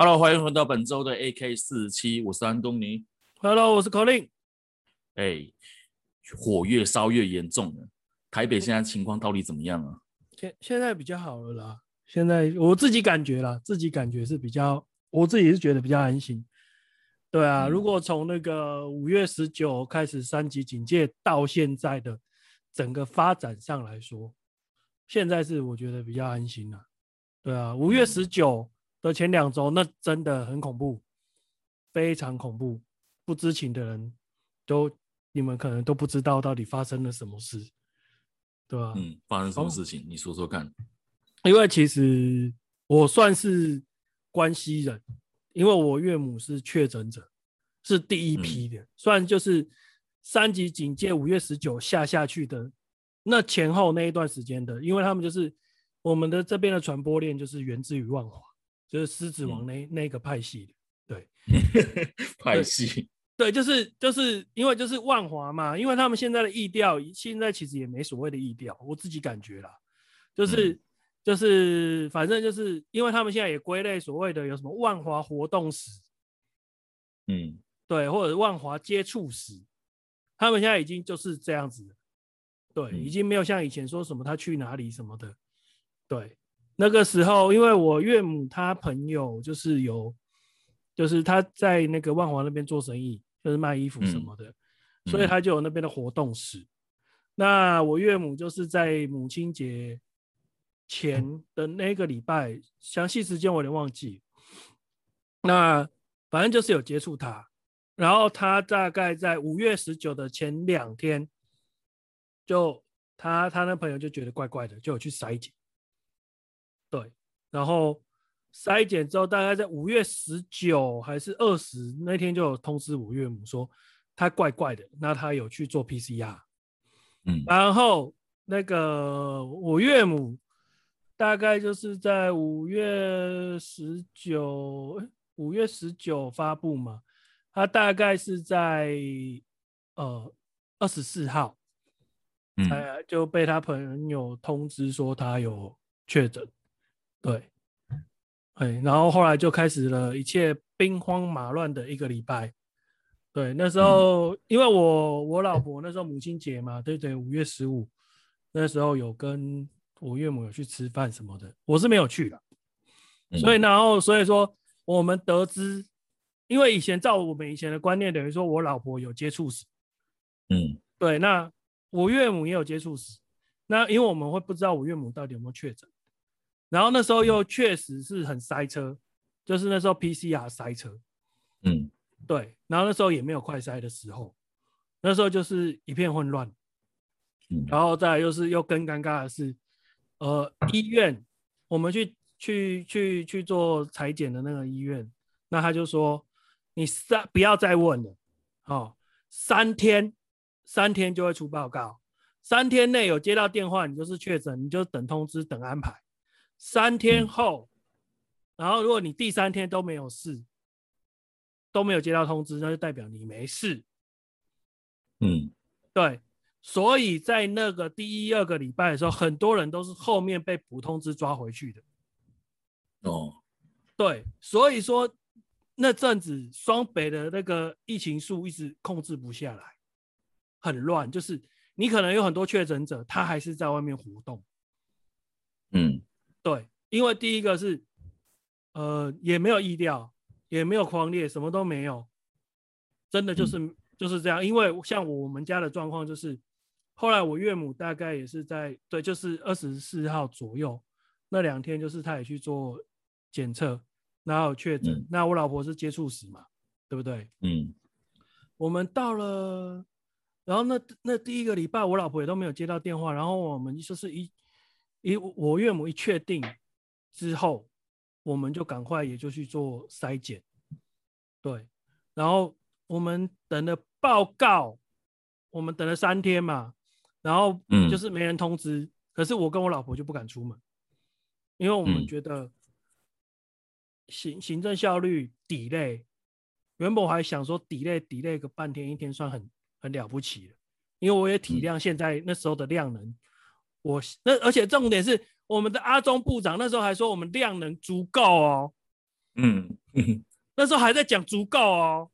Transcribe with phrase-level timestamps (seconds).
[0.00, 3.04] Hello，欢迎回到本周的 AK 四十七，我是安东尼。
[3.40, 4.28] Hello，我是 Colin。
[5.16, 5.50] 哎，
[6.38, 7.88] 火越烧越严重了。
[8.30, 9.98] 台北现在情况到底怎么样啊？
[10.36, 11.80] 现现在比较好了啦。
[12.06, 16.46] 现在我自己感觉啦，自己感觉是比较，我自己是觉得比较安心。
[17.32, 22.20] 对啊，嗯、如果从那个五月十九开始三级警戒到现在的
[22.72, 24.32] 整个发展上来说，
[25.08, 26.86] 现在是我觉得比较安心了。
[27.42, 28.70] 对啊，五月十九。
[29.02, 31.00] 的前两周，那真的很恐怖，
[31.92, 32.80] 非常恐怖。
[33.24, 34.12] 不知情的人
[34.66, 34.90] 都，
[35.32, 37.58] 你们可能都不知道到底发生了什么事，
[38.66, 38.94] 对吧？
[38.96, 40.00] 嗯，发生什么事情？
[40.00, 40.72] 哦、你说说看。
[41.44, 42.52] 因为其实
[42.86, 43.82] 我算是
[44.30, 45.00] 关系人，
[45.52, 47.30] 因为我岳母是确诊者，
[47.84, 48.80] 是第一批的。
[48.80, 49.68] 嗯、虽然就是
[50.22, 52.72] 三级警戒五月十九下下去的
[53.22, 55.54] 那前后那一段时间的，因为他们就是
[56.02, 58.40] 我们的这边的传播链就是源自于万华。
[58.88, 60.74] 就是狮子王那、嗯、那个派系
[61.06, 61.28] 的，对，
[62.40, 69.70] 派系， 对，就是就是因为就是万华嘛，因为他们现在的意调，现在其实也没所谓的意调，我自己感觉啦，
[70.34, 70.80] 就是、嗯、
[71.22, 76.00] 就是反正就是因为他们现在也归类所谓的有什么万华活动史，
[77.26, 79.62] 嗯，对，或者万华接触史，
[80.36, 81.94] 他们现在已经就是这样子，
[82.72, 85.36] 对，嗯、已经没有像以前说什么他去哪里什么的，
[86.08, 86.36] 对。
[86.80, 90.14] 那个时候，因为我岳母她朋友就是有，
[90.94, 94.54] 就是她在那个万华那边做生意，就是卖衣服什么的，
[95.06, 96.64] 所以她就有那边的活动室。
[97.34, 99.98] 那我岳母就是在母亲节
[100.86, 104.22] 前的那个礼拜，详细时间我有点忘记。
[105.42, 105.88] 那
[106.30, 107.48] 反正就是有接触他，
[107.96, 111.28] 然后他大概在五月十九的前两天，
[112.46, 112.84] 就
[113.16, 115.52] 他他那朋友就觉得怪怪的，就有去筛检。
[116.90, 117.12] 对，
[117.50, 118.00] 然后
[118.54, 123.68] 筛检之后，大概在五月十九还是二十那天就有通知我岳母说
[124.16, 126.38] 他怪怪的，那他有去做 PCR，
[127.24, 128.14] 嗯，然后
[128.46, 130.38] 那个我岳母
[131.16, 135.00] 大概就是在五月十九，
[135.36, 137.02] 五月十九发布嘛，
[137.52, 138.98] 他大概是在
[139.94, 140.34] 呃
[140.78, 141.58] 二十四号，
[142.56, 142.68] 嗯，
[143.06, 145.76] 就被他朋友通知说他有
[146.06, 146.48] 确诊。
[147.20, 147.50] 对，
[148.54, 152.54] 哎，然后后来就开始了一切兵荒马乱的一个礼拜。
[153.32, 157.88] 对，那时候、嗯、因为我我老婆那时候母亲节嘛，对对，五月十五，
[158.52, 159.68] 那时候有跟
[160.00, 162.42] 我岳母有去吃饭什么的，我是没有去的。
[163.30, 165.84] 嗯、所以然后所以说我们得知，
[166.46, 169.66] 因为以前照我们以前的观念，等于说我老婆有接触史。
[170.48, 171.52] 嗯，对，那
[171.90, 173.18] 我岳母也有接触史，
[173.66, 175.88] 那因为我们会不知道我岳母到底有没有确诊。
[176.68, 178.98] 然后那时候又确实是很塞车，
[179.44, 181.00] 就是那时候 PCR 塞车，
[181.62, 181.90] 嗯，
[182.26, 182.54] 对。
[182.66, 184.36] 然后那时候也没有快筛的时候，
[185.00, 186.52] 那时候就是一片混乱。
[187.48, 189.56] 嗯，然后再来又是又更尴尬的是，
[190.18, 191.24] 呃，医院
[191.68, 195.10] 我们去去去去做裁剪的那个医院，
[195.48, 196.26] 那他就说
[196.74, 198.14] 你三不要再问了，
[198.66, 198.96] 哦，
[199.30, 200.12] 三天
[200.66, 202.00] 三天就会出报告，
[202.42, 206.02] 三天内有接到电话你就是确诊，你就等通知等安排。
[206.58, 207.70] 三天后，
[208.56, 210.44] 嗯、然后如果你第三天都没有事，
[211.70, 213.84] 都没有接到通知，那就代表你没事。
[215.20, 215.54] 嗯，
[215.92, 216.20] 对，
[216.60, 221.82] 所以在那个第一、二个礼拜的时候，很多人都是后面被补通知抓回去的。
[223.02, 223.32] 哦，
[223.96, 225.16] 对，所以说
[225.76, 229.76] 那阵子双北的那个疫情数一直控制不下来，
[230.58, 231.40] 很乱，就是
[231.76, 234.42] 你可能有很多确诊者，他还是在外面活动。
[235.70, 236.02] 嗯。
[236.48, 237.84] 对，因为第一个是，
[238.72, 240.14] 呃，也没有意料，
[240.48, 242.06] 也没有狂烈，什么都没有，
[243.10, 244.42] 真的就是、嗯、就是这样。
[244.42, 246.40] 因为像我们家的状况就是，
[246.94, 250.82] 后来我岳母大概也是在对，就是二十四号左右
[251.28, 252.78] 那两天，就是他也去做
[253.30, 253.82] 检测，
[254.24, 254.94] 然后确诊。
[254.94, 256.46] 嗯、那我老婆是接触史嘛，
[256.88, 257.28] 对不对？
[257.42, 257.74] 嗯。
[258.56, 259.84] 我们到了，
[260.46, 264.32] 然后那那第一个礼拜，我老婆也都没有接到电话，然后我们就是一。
[265.00, 266.42] 一我岳母一确定
[267.12, 267.68] 之后，
[268.24, 270.42] 我们就赶快也就去做筛检，
[271.40, 271.66] 对，
[272.14, 272.56] 然后
[272.86, 274.78] 我们等了报告，
[275.50, 276.74] 我们等了三天嘛，
[277.22, 277.60] 然后
[277.90, 280.60] 就是没人通知，嗯、可是我跟我老婆就不敢出门，
[281.58, 282.50] 因为我们觉得
[284.08, 286.04] 行行政效率 delay，
[286.78, 289.48] 原本我还想说 delay delay 个半天一天算很
[289.80, 290.54] 很了不起了，
[290.98, 293.14] 因为我也体谅现在那时候的量能。
[293.88, 298.72] 我那而且重点是我们的阿中部长那时候还说我们量能足够哦，
[299.36, 299.78] 嗯，
[300.54, 302.10] 那时候还在讲足够哦，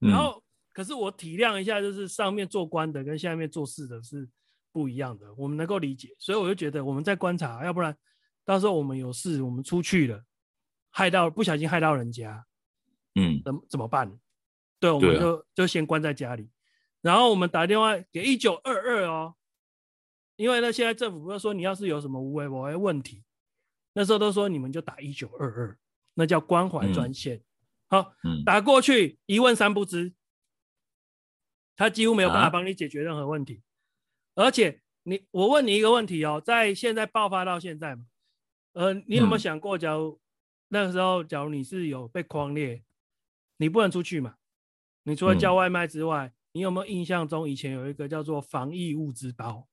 [0.00, 0.10] 嗯。
[0.10, 0.42] 然后
[0.72, 4.28] 可是我体谅一下，就是上面做官的跟下面做事的是
[4.72, 7.96] 不一样的，我们能够理解，所以我就觉得我们在观察，要不然
[8.44, 10.24] 到时候我们有事，我们出去了，
[10.90, 12.44] 害到不小心害到人家，
[13.14, 14.12] 嗯怎怎么办？
[14.80, 16.50] 对，我们就就先关在家里，
[17.00, 19.36] 然后我们打电话给一九二二哦，
[20.36, 23.24] 因为呢，现在政府不是说你要是有什么无为无为问题，
[23.94, 25.78] 那时候都说你们就打一九二二，
[26.14, 27.42] 那叫关怀专线。
[27.88, 30.12] 好，嗯打过去一问三不知，
[31.76, 33.62] 他几乎没有办法啊帮你解决任何问题，
[34.34, 38.06] 而且你我问你一个问题哦，在现在爆发到现在嘛，
[38.72, 40.20] 呃，你有没有嗯想过，假如
[40.68, 42.82] 那个时候，假如你是有被框列，
[43.58, 44.34] 你不能出去嘛？
[45.04, 49.68] 你除了叫外卖之外，你有没有印象中以前有一个叫做防疫物资包？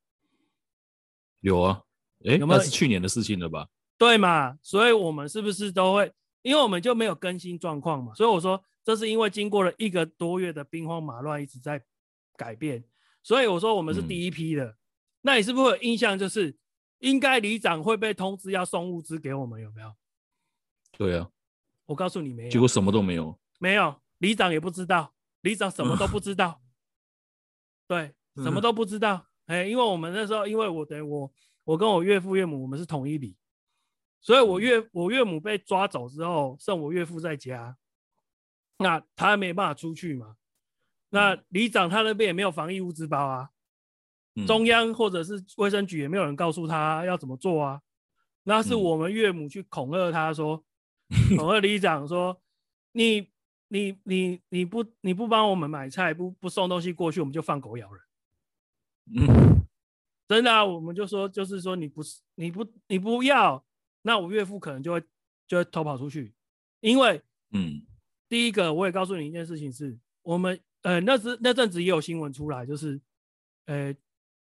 [1.44, 1.82] 有啊，
[2.26, 3.68] 哎，有没有那是去年的事情了吧？
[3.98, 4.58] 对嘛？
[4.62, 6.12] 所以我们是不是都会？
[6.42, 11.84] 因为我们就没有更新状况嘛，所以我说这是因为经过了一个多月的兵荒马乱，一直在
[12.38, 12.84] 改变，
[13.22, 14.78] 所以我说我们是第一批的。
[15.22, 16.18] 那你是不是会有印象？
[16.18, 16.56] 就是
[17.00, 19.94] 应该里长会被通知要送物资给我们，有没有？
[20.98, 21.30] 对啊，
[21.86, 23.38] 我告诉你没有，结果什么都没有。
[23.60, 26.62] 没有，里长也不知道，里长什么都不知道，
[27.88, 29.28] 对，什么都不知道。
[29.46, 31.32] 哎、因为我们那时候，因为我等于我，
[31.66, 33.36] 我跟我岳父岳母，我们是同一里，
[34.22, 37.78] 所以我岳我岳母被抓走之后，剩我岳父在家，
[38.78, 40.38] 那他没办法出去嘛。
[41.10, 43.50] 那里长他那边也没有防疫物资包啊，
[44.36, 47.82] 嗯中央或者是卫生局也没有人告诉他要怎么做啊。
[48.44, 50.64] 那是我们岳母去恐吓他说，
[51.38, 52.42] 恐吓里长说，
[52.94, 53.30] 你
[53.68, 58.02] 你你你不你不帮我们买菜，不不送东西过去，我们就放狗咬人。
[59.06, 59.66] 嗯。
[60.28, 63.64] 真的啊，我们就说就是说你不是你不你不要，
[64.04, 65.04] 那我岳父可能就会
[65.48, 66.34] 就会偷跑出去，
[66.80, 67.22] 因为
[67.52, 67.82] 嗯。
[68.30, 73.00] 第一个我也告诉你一件事情是，我们呃那时那阵子也有新闻出来，就是
[73.66, 73.94] 呃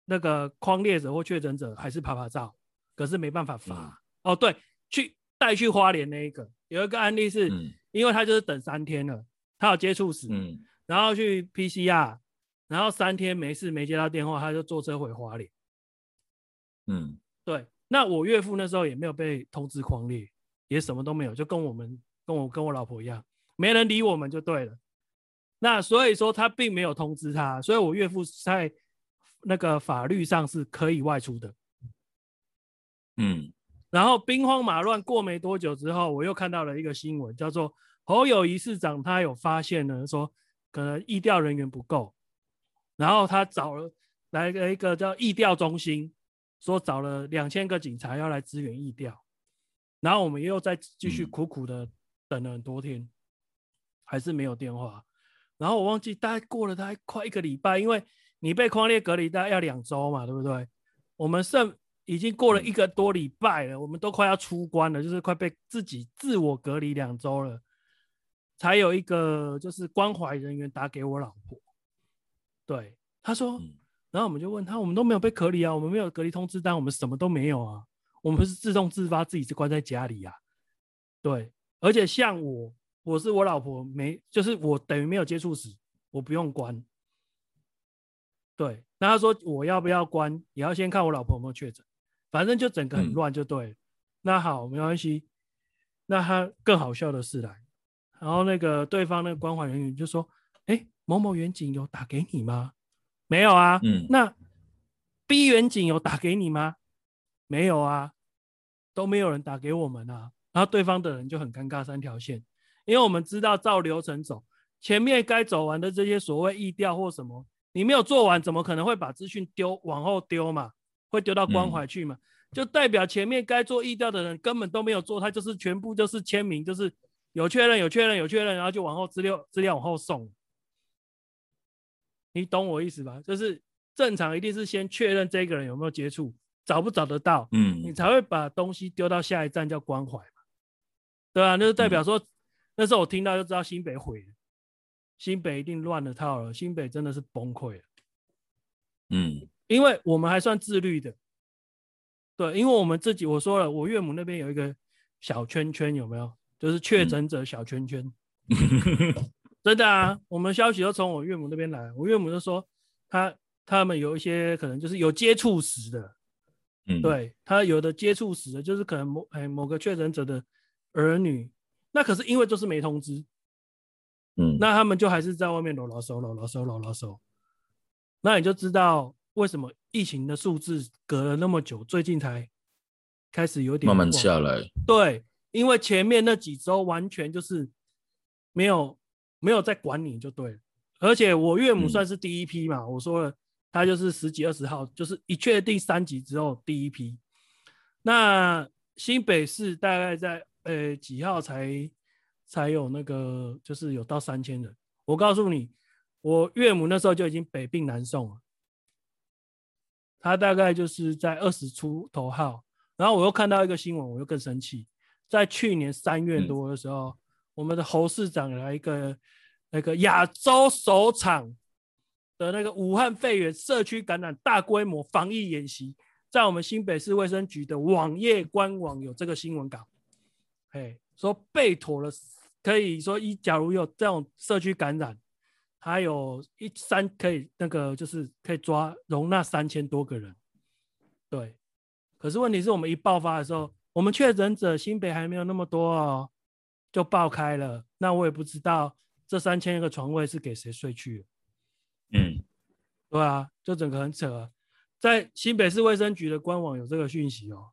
[0.05, 2.55] 那个匡列者或确诊者还是拍拍照，
[2.95, 3.75] 可是没办法发。
[3.75, 4.33] 嗯。
[4.33, 4.55] 哦，对，
[4.91, 6.51] 去带去花莲那一个。
[6.69, 7.73] 有一个案例是，嗯。
[7.93, 9.25] 因为他就是等三天了，
[9.59, 10.63] 他有接触史，嗯。
[10.85, 12.19] 然后去 PCR，
[12.71, 15.51] 然后三天没事没接到电话，他就坐车回花莲。
[16.87, 20.31] 嗯对，那我岳父那时候也没有被通知狂烈，
[20.69, 23.25] 也什么都没有，就跟我们跟我跟我老婆一样，
[23.57, 24.79] 没人理我们就对了。
[25.59, 28.73] 那所以说他并没有通知他，所以我岳父在
[29.43, 31.53] 那个法律上是可以外出的。
[33.17, 33.53] 嗯
[33.91, 37.75] 然后兵荒马乱过没多久之后，我又看到了一个新闻，叫做
[38.05, 40.33] 侯友谊市长他有发现呢，说
[40.71, 42.15] 可能疫调人员不够，
[43.01, 43.91] 然后他找了
[44.29, 46.13] 来了一个叫疫调中心，
[46.61, 49.25] 说找了两千个警察要来支援疫调，
[50.01, 51.89] 然后我们又再继续苦苦的
[52.29, 53.09] 等了很多天，
[54.05, 55.03] 还是没有电话，
[55.57, 58.05] 然后我忘记大概过了大概快一个礼拜，因为
[58.41, 60.69] 你被框列隔离大概要两周嘛，对不对？
[61.17, 61.75] 我们剩。
[62.07, 67.63] 已经过了一个多礼拜了，我们都快要出关了，就是快被自己自我隔离两周了，
[68.59, 71.61] 才有一个就是关怀人员打给我老婆，
[72.71, 73.61] 对，他说，
[74.13, 77.85] 然后我们就问他，我们都没有被隔离啊，我们没有隔离通知单，我们什么都没有啊，
[78.23, 80.33] 我们不是自动自发自己是关在家里啊，
[81.21, 82.73] 对，而且像我，
[83.03, 85.77] 我是我老婆没，就是我等于没有接触史，
[86.13, 86.85] 我不用关，
[88.57, 91.85] 对，那他说我要不要关，也要先看我老婆有没有确诊。
[92.31, 93.71] 反正就整个很乱就对了。
[93.71, 93.77] 嗯、
[94.23, 95.27] 那好，没关系。
[96.07, 97.65] 那他更好笑的是来，
[98.21, 100.29] 然后那个对方那个关怀人员就说
[100.67, 102.75] ：“哎、欸，某某远景有打给你吗？
[103.27, 103.81] 没有啊。
[103.83, 104.33] 嗯，那
[105.27, 106.77] B 远景有打给你吗？
[107.49, 108.13] 没有啊，
[108.95, 110.31] 都没有人打给我们啊。
[110.53, 112.45] 然后对方的人就很尴尬，三条线，
[112.85, 114.45] 因为我们知道照流程走，
[114.81, 120.71] 前面该走完的这些所谓意调或什么，你没有做完，怎么可能会把资讯丢往后丢嘛？”
[121.11, 122.17] 会丢到关怀去嘛？
[122.53, 126.93] 就代表前面该做意调的人根本都没有做，他就是全部就是签名，就是
[127.33, 130.31] 有确认、有确认、有确认，然后就往后资料资料往后送。
[132.33, 133.21] 你懂我意思吧？
[133.27, 133.61] 就是
[133.95, 136.35] 正常一定是先确认这个人有没有接触，
[136.65, 140.43] 找不找得到，嗯，你才会把东西丢到下一站叫关怀嘛，
[141.33, 142.25] 对啊，那就代表说，
[142.77, 144.35] 那时候我听到就知道新北毁了，
[145.19, 147.85] 新北一定乱了套了，新北真的是崩溃了，
[149.11, 149.49] 嗯。
[149.71, 151.15] 因为我们还算自律的，
[152.37, 154.75] 对，因为我们自己我说了，我岳母那边有一个
[155.21, 156.33] 小圈圈，有没有？
[156.59, 158.05] 就是确诊者小圈圈，
[158.49, 158.57] 嗯、
[159.63, 162.67] 真的啊，我们消息都从我岳母那边来，我岳母就说
[163.09, 163.35] 他
[163.67, 166.17] 他们有一些可能就是有接触史的，
[166.87, 170.43] 嗯，对他有的接触史的，就是可能某哎某个确诊者的
[170.93, 171.51] 儿女
[171.93, 173.25] 那可是因为就是没通知，
[174.37, 177.21] 嗯，那他们就还是在外面搂搂手、搂搂手、搂搂手。
[178.23, 182.49] 那你就知道为什么疫情的数字隔了那么久，最近才
[183.33, 184.63] 开始有点慢慢下来。
[184.87, 187.69] 对，因为前面那几周完全就是
[188.53, 188.99] 没有
[189.41, 190.59] 没有在管你就对了。
[191.01, 193.35] 而且我岳母算是第一批嘛，嗯、我说了，
[193.73, 197.19] 她就是十几二十号，就是一确定三级之后第一批。
[198.03, 201.91] 那新北市大概在呃几号才
[202.47, 204.77] 才有那个，就是有到三千人。
[205.07, 205.73] 我告诉你。
[206.23, 208.43] 我岳母那时候就已经北病南送了，
[210.19, 212.63] 她大概就是在二十出头号，
[212.95, 214.87] 然后我又看到一个新闻，我又更生气。
[215.31, 217.17] 在去年三月多的时候，嗯、
[217.55, 219.17] 我们的侯市长来一个
[219.71, 221.55] 那个亚洲首场
[222.39, 225.95] 的那个武汉肺炎社区感染大规模防疫演习，
[226.31, 229.87] 在我们新北市卫生局的网页官网有这个新闻稿，
[230.71, 232.11] 哎，说备妥了，
[232.63, 235.19] 可以说一假如有这种社区感染。
[235.83, 240.37] 还有一三可以那个就是可以抓容纳三千多个人，
[241.31, 241.57] 对。
[242.19, 246.31] 可是问题是我们一爆发的时候，我们确诊者新北还没有那么多哦，
[246.93, 247.85] 就爆开了。
[247.99, 251.27] 那我也不知道这三千个床位是给谁睡去。
[252.13, 252.43] 嗯，
[253.09, 254.51] 对啊，就整个很扯。
[254.99, 257.71] 在新北市卫生局的官网有这个讯息哦，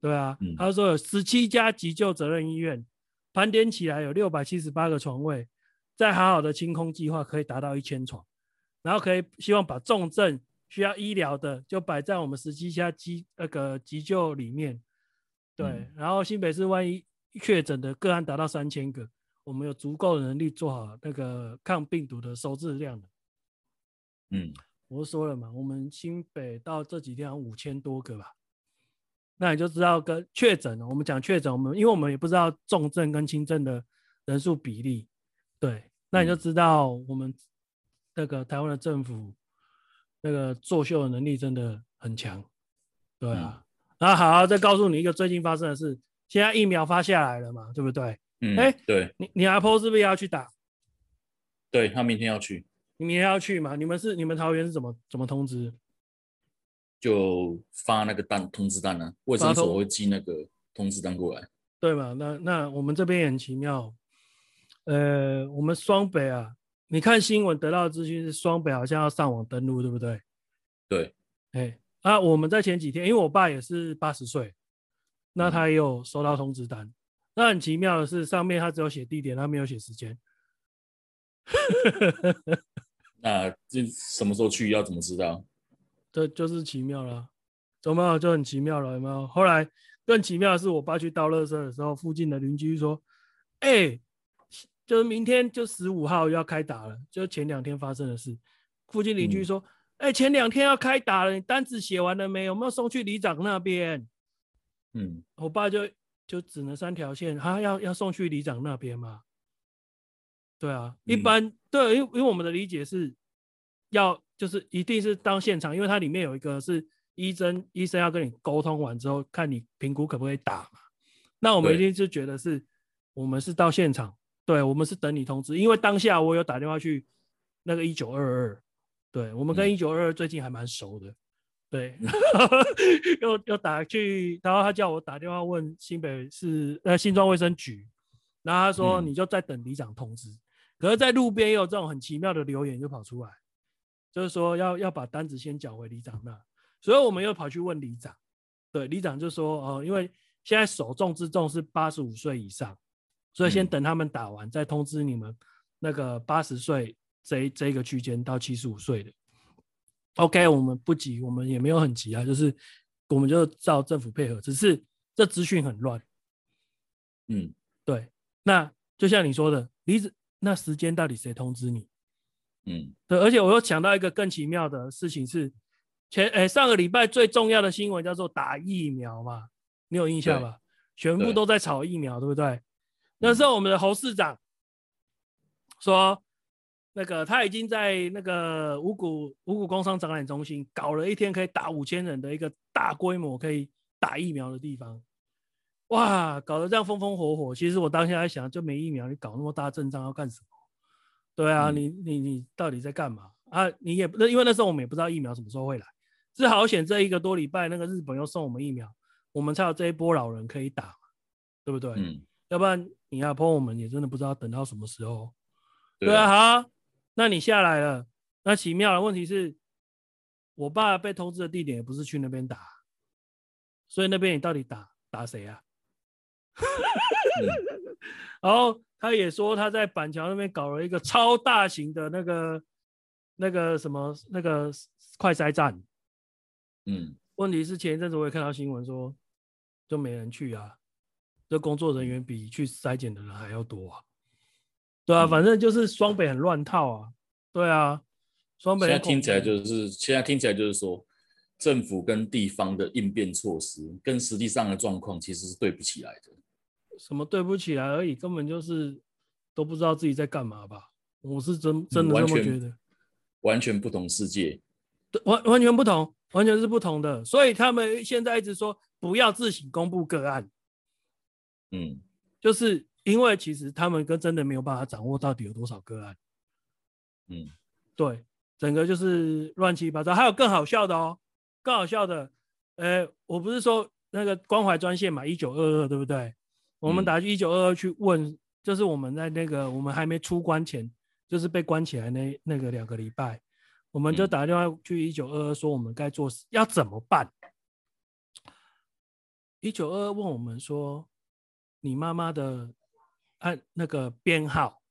[0.00, 2.84] 对啊，嗯、他说有十七家急救责任医院，
[3.32, 5.48] 盘点起来有六百七十八个床位。
[5.94, 8.22] 再好好的清空计划可以达到一千床，
[8.82, 14.82] 然后可以希望把重症需要医疗的就摆在我们十七家急那个急救里面，
[15.56, 17.02] 对，嗯、然后新北市万一
[17.40, 19.08] 确诊的个案达到三千个，
[19.44, 23.08] 我们有足够的能力做好那个抗病毒的收治量的。
[24.30, 24.52] 嗯，
[24.88, 28.34] 我说了嘛，我们新北到这几天五千多个吧，
[29.36, 33.84] 那你就知道跟确诊，我们讲确诊，我们因为我们也不知道重症跟轻症的
[34.24, 35.08] 人数比例。
[35.60, 37.32] 对，那你就知道我们
[38.14, 39.34] 那个台湾的政府
[40.20, 42.44] 那个作秀的能力真的很强，
[43.18, 43.64] 对啊。
[43.98, 48.18] 那、嗯、好，再告诉你一个最近发生的事，现在疫苗发下来了嘛，对不对？
[48.40, 50.50] 嗯，哎，对，你你阿婆是不是也要去打？
[51.70, 52.66] 对，他明天要去。
[52.98, 53.76] 你明天要去吗？
[53.76, 55.72] 你们是你们桃园是怎么怎么通知？
[56.98, 61.46] 就发那个单通知单呢、啊，卫生所会寄那个通知单过来。
[61.78, 62.14] 对嘛？
[62.14, 63.94] 那那我们这边也很奇妙。
[64.84, 66.54] 呃，我们双北啊，
[66.88, 70.20] 你看新闻得到的资讯是双北好像要上网登录，对不对？
[70.88, 71.14] 对，
[71.52, 74.54] 哎，啊，我们在前几天，因为我爸也是八十岁，
[75.36, 76.86] 那他也有收到通知单。
[76.86, 76.94] 嗯、
[77.34, 80.18] 那很奇妙的是，上面他只有写地点，他没有写时间。
[83.20, 84.70] 那这什么时候去？
[84.70, 85.44] 要怎么知道？
[86.10, 87.28] 这就是奇妙了，
[87.84, 88.18] 有没有？
[88.18, 89.26] 就很奇妙了，有没有？
[89.26, 89.68] 后来
[90.04, 93.02] 更奇妙的是，我爸去倒垃圾的时候，附近的邻居说
[93.60, 94.00] ：“哎、欸。”
[94.86, 98.38] 就是明天就十五号要开打了，就前两天发生的事。
[98.86, 99.58] 附近邻居说
[99.98, 102.52] ：“哎、嗯欸，前两天要开打了，你单子写完了没有？
[102.52, 104.06] 有没有送去里长那边？”
[104.96, 105.88] 嗯，我爸就
[106.26, 109.22] 就只能三条线，他要要送去里长那边嘛？
[110.58, 113.14] 对啊，一般、嗯、对，因为因为我们的理解是
[113.90, 120.80] 要就是一定是当现场，因为它里面有一个是医生，医生要跟你沟通完之后，看你评估可不可以打嘛。
[121.38, 122.64] 那我们一定是觉得是
[123.12, 124.16] 我们是到现场。
[124.46, 127.04] 对，我们是等你通知，因为当下我有打电话去
[127.64, 128.62] 那个一九二二，
[129.10, 131.12] 对，我们跟一九二二最近还蛮熟的，
[131.76, 131.98] 对，
[133.20, 137.86] 又又打去，然后他叫我打电话问新北市呃新庄卫生局，
[138.42, 140.38] 然后他说你就在等里长通知，嗯、
[140.78, 143.30] 可是在路边也有这种很奇妙的留言就跑出来，
[144.10, 146.36] 就是说要要把单子先缴回里长那，
[146.80, 148.14] 所以我们又跑去问里长，
[148.72, 150.10] 对，里长就说哦、呃，因为
[150.44, 152.76] 现在首重之重是八十五岁以上。
[153.32, 155.36] 所以先等他们打完，再通知你们
[155.78, 159.12] 那个八十岁这这个区间到七十五岁的。
[160.16, 162.54] OK，我们不急，我们也没有很急啊，就是
[163.08, 164.82] 我们就照政府配合，只是
[165.14, 166.02] 这资讯很乱。
[167.28, 167.52] 嗯，
[167.84, 168.10] 对。
[168.42, 171.88] 那就像你说的，离子那时间到底谁通知你？
[172.64, 173.18] 嗯，对。
[173.18, 175.52] 而且我又想到一个更奇妙的事情是，
[176.08, 179.48] 前诶上个礼拜最重要的新闻叫做打疫苗嘛，
[179.88, 180.60] 你有印象吧？
[180.96, 182.62] 全部都在炒疫苗，对不对？
[183.18, 184.38] 那时候我们的侯市长
[185.80, 186.22] 说，
[186.98, 193.68] 那个他已经在那个五股五股工商展览中心搞了一天可以打五千人的一个大规模可以
[194.00, 194.98] 打疫苗的地方，
[195.88, 197.54] 哇，搞得这样风风火火。
[197.54, 200.46] 其实我当下在想，就没疫苗，你搞那么大阵仗要干什么？
[201.34, 203.70] 对啊，你你你到底在干嘛啊？
[203.78, 205.86] 你也那因为那时候我们也不知道疫苗什么时候会来，
[206.34, 208.90] 是好险这一个多礼拜那个日本又送我们疫苗，
[209.32, 210.94] 我们才有这一波老人可以打，
[211.62, 211.92] 对不对？
[211.96, 212.22] 嗯。
[212.48, 215.34] 要不然你要 PO 我们也真的不知道等到什么时候。
[215.98, 216.70] 对啊，对啊，好，
[217.18, 218.06] 那你下来了，
[218.42, 219.56] 那奇妙的问题是，
[220.54, 222.84] 我爸被通知的地点也不是去那边打，
[223.88, 225.62] 所以那边你到底打打谁啊？
[227.40, 227.48] 嗯、
[228.42, 232.62] 然后他也说他在板桥那边搞了一个超大型的那个
[233.36, 234.70] 那个什么那个
[235.16, 235.82] 快筛站，
[236.84, 239.16] 嗯，问题是前一阵子我也看到新闻说，
[239.88, 240.76] 就没人去啊，
[241.48, 244.02] 这工作人员比去筛检的人还要多啊。
[245.06, 247.08] 对啊，反正就是双北很乱套啊。
[247.52, 248.02] 对啊，
[248.58, 248.88] 双北。
[248.88, 251.06] 现在听起来就是，现在听起来就是说，
[251.58, 256.32] 政府跟地方的应变措施跟实际上的状况其实是对不起来的。
[256.98, 259.00] 什么对不起来而已，根本就是
[259.54, 260.90] 都不知道自己在干嘛吧？
[261.22, 262.66] 我是真真的这么觉得。
[262.66, 264.60] 完，完全不同世界。
[265.12, 267.24] 对，完完全不同，完全是不同的。
[267.24, 270.50] 所以他们现在一直说不要自行公布个案。
[271.70, 272.00] 嗯，
[272.40, 272.84] 就是。
[273.06, 276.16] 因为其实他们跟真的没有办法掌握到底有多少个案，
[277.28, 277.48] 嗯，
[277.94, 278.24] 对，
[278.58, 280.12] 整个就是乱七八糟。
[280.12, 281.16] 还有更好笑的哦，
[281.62, 282.28] 更好笑的，
[282.74, 286.34] 呃，我不是说那个关怀专线嘛，一九二二，对不对？
[286.80, 290.90] 我们打去一九二二去问，就是我们在那个我们还没出关前，
[291.28, 293.40] 就是被关起来那那个两个礼拜，
[293.92, 297.32] 我们就打电话去一九二二说我们该做要怎么办。
[299.60, 301.08] 一九二二问我们说，
[301.82, 302.74] 你妈妈的。
[303.38, 304.82] 按那个编号，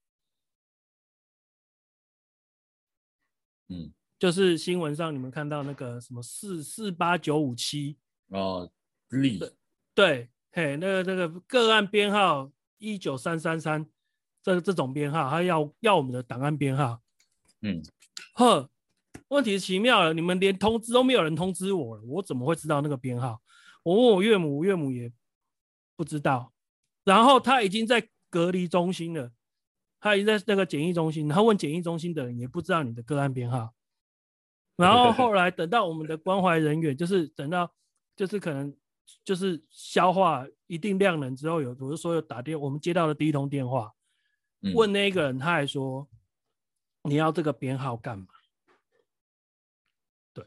[3.70, 7.98] 嗯，就是新闻上你们看到那个什么四四八九五七
[8.28, 8.72] 哦，
[9.10, 9.40] 例
[9.96, 13.84] 对，嘿，那个那个个案编号一九三三三，
[14.44, 17.02] 这这种编号，他要要我们的档案编号，
[17.62, 17.82] 嗯，
[18.36, 18.70] 呵，
[19.30, 23.42] 问题是奇妙了，你们连通知都没有人通知我了，我怎么会知道那个编号？
[23.82, 25.12] 我问我岳母，岳母也
[25.96, 26.54] 不知道，
[27.04, 28.08] 然后他已经在。
[28.36, 29.32] 隔离中心了，
[29.98, 33.74] 他已经在那个检疫中心，然后问检疫中心的人也不知道你的个案编号，
[34.76, 37.74] 然后后来等到我们的关怀人员，就是等到
[38.14, 38.76] 就是可能
[39.24, 43.94] 就是消化一定量能之后，有我就说有打电，我们接到了第一通电话，
[44.74, 46.06] 问那个人，他还说
[47.04, 48.28] 你要这个编号干嘛？
[50.34, 50.46] 对，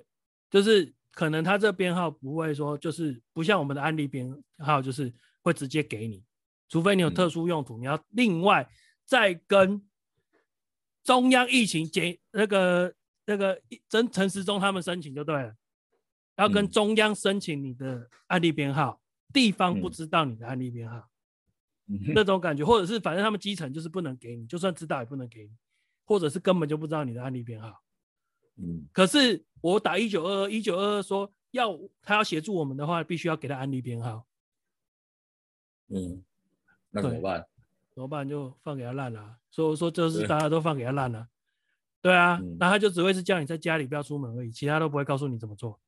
[0.51, 6.28] 就是可能他这编号不会说，就是不像我们的案例编号，就是会直接给你。
[6.68, 8.68] 除非你有特殊用途，嗯、你要另外
[9.04, 9.83] 再跟
[11.02, 15.57] 中央疫情检那个那个陈陈时中他们申请就对了，
[16.37, 21.09] 要跟中央申请你的案例编号，嗯、地方不知道你的案例编号，
[21.87, 25.50] 嗯、那种感觉，或者是反正他们基层就是不能给你，就算知道也不能给你，
[26.04, 27.83] 或者是根本就不知道你的案例编号。
[28.57, 34.26] 嗯，可是我打一九二二一九二二说要他要协助我们的话，必须要给他案例编号。
[35.88, 36.22] 嗯。
[36.90, 37.46] 那怎么办？
[37.90, 38.29] 怎么办？
[38.29, 39.38] 就放给他烂了、啊。
[39.51, 41.29] 所以我说，就是大家都放给他烂了、啊。
[42.01, 45.81] 对啊，嗯、那他就只会是叫你在家里不要出门而已，其他都不会告诉你怎么做。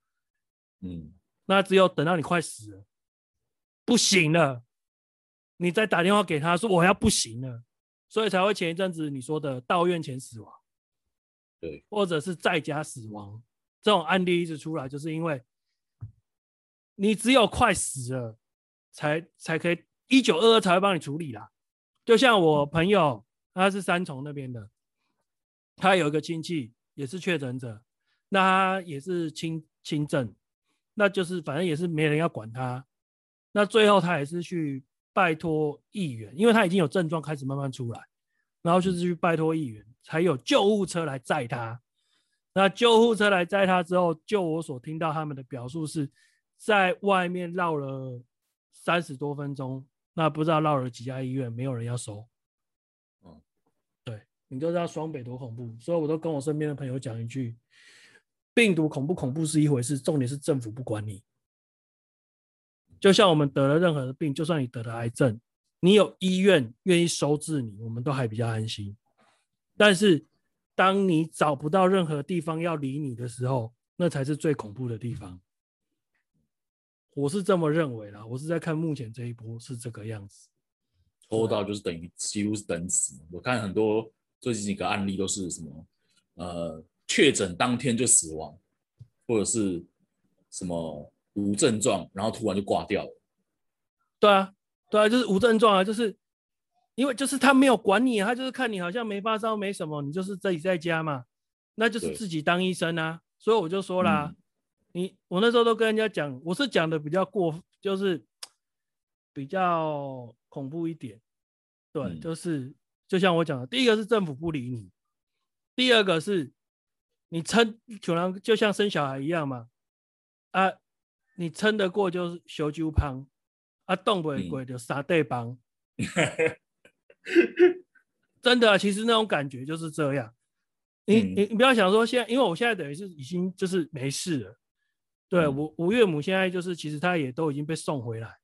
[0.80, 1.12] 嗯，
[1.46, 2.84] 那只有等到你快死了，
[3.84, 4.64] 不行了，
[5.58, 7.62] 你再打电话给他说我要不行了，
[8.08, 10.52] 所以才会前一阵子你说的到院前死亡，
[11.60, 13.40] 对，或者是在家死亡
[13.80, 15.40] 这种案例一直出来，就是因为
[16.96, 18.36] 你只有快死了
[18.90, 19.84] 才才可以。
[20.11, 21.51] 一九二二才会帮你处理啦，
[22.05, 24.68] 就像我朋友，他是三重那边的，
[25.77, 27.81] 他有一个亲戚也是确诊者，
[28.29, 30.35] 那他也是轻轻症，
[30.94, 32.85] 那就是反正也是没人要管他，
[33.53, 38.01] 那最后他也是去拜托议员，因为他已经有症状开始慢慢出来，
[38.62, 41.81] 然后就是去拜托议员，才有救护车来载他。
[42.53, 46.11] 那救护车来载他之后，就我所听到他们的表述是
[46.57, 48.20] 在外面绕了
[48.73, 49.87] 三十多分钟。
[50.14, 52.27] 那不知道绕了几家医院，没有人要收。
[53.25, 53.40] 嗯，
[54.05, 57.57] 对，你就知道双北多恐怖，所以我都跟我身边的朋友讲一句：
[58.53, 61.23] 病毒恐不恐怖是一回事，重点是政府不管你。
[62.99, 65.40] 就像我们得了任何的病，就算你得了癌症，
[65.81, 68.94] 你有医院愿意收治你，我们都还比较安心。
[69.77, 70.27] 但是
[70.75, 75.40] 当你找不到任何地方要理你的时候，那才是最恐怖的地方。
[77.14, 80.49] 我是这么认为的，我是在看目前这一波是这个样子，
[81.29, 83.20] 抽到就是等于几乎是等死。
[83.33, 85.87] 我看很多最近几个案例都是什么，
[86.35, 88.57] 呃，确诊当天就死亡，
[89.27, 89.85] 或者是
[90.51, 93.20] 什么无症状，然后突然就挂掉了。
[94.20, 94.53] 对啊，
[94.88, 96.16] 对啊，就是无症状啊，就是
[96.94, 101.25] 因为就是他没有管你，他就是看你好像没发烧没什么，你就是自己在家嘛，
[101.75, 103.20] 那就是自己当医生啊。
[103.37, 104.27] 所以我就说啦。
[104.29, 104.37] 嗯
[104.92, 108.24] 你我那时候都跟人家讲，我是讲的比较过，就是
[109.33, 111.20] 比较恐怖一点。
[111.92, 112.74] 对，嗯、就是
[113.09, 114.90] 就像我讲的，第一个是政府不理你，
[115.74, 116.53] 第二个是
[117.29, 119.68] 你撑，就像就像生小孩一样嘛，
[120.50, 120.72] 啊，
[121.37, 123.26] 你撑得过就是小酒胖，
[123.87, 125.48] 啊，动不过就杀对帮。
[125.96, 126.57] 嗯
[128.42, 130.35] 真的、啊，其实那种感觉就是这样。
[131.05, 134.60] 你你你不要想说现在，因为我现在等于是已经就是没事了。
[135.30, 138.36] 对，我、嗯、我岳母现在就是其实她也都已经被送回来，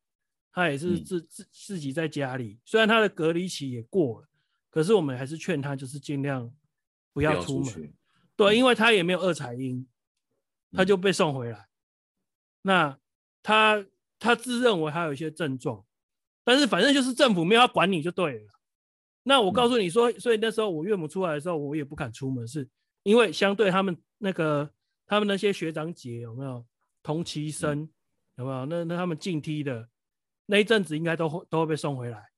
[0.53, 2.61] 她也是自自自己在家里。
[2.65, 4.29] 虽然她的隔离期也过了，
[4.71, 6.51] 可是我们还是劝她就是尽量
[7.13, 7.69] 不要出门。
[7.69, 7.81] 出
[8.37, 9.85] 对，因为她也没有二彩阴，
[10.71, 11.59] 她就被送回来。
[11.59, 11.67] 嗯、
[12.63, 12.99] 那
[13.43, 13.85] 她
[14.21, 15.85] 她自认为还有一些症状，
[16.45, 18.53] 但是反正就是政府没有要管你就对了。
[19.25, 22.69] 那我告诉你说，所以那时候我岳母出来的时候，我也不敢出门，是
[23.03, 24.71] 因为相对他们那个
[25.05, 26.65] 他们那些学长姐有没有
[27.07, 27.89] 同期生
[28.35, 28.67] 有没有？
[28.67, 29.89] 那那他们进梯的
[30.47, 32.31] 那一阵子应该都会都会被送回来。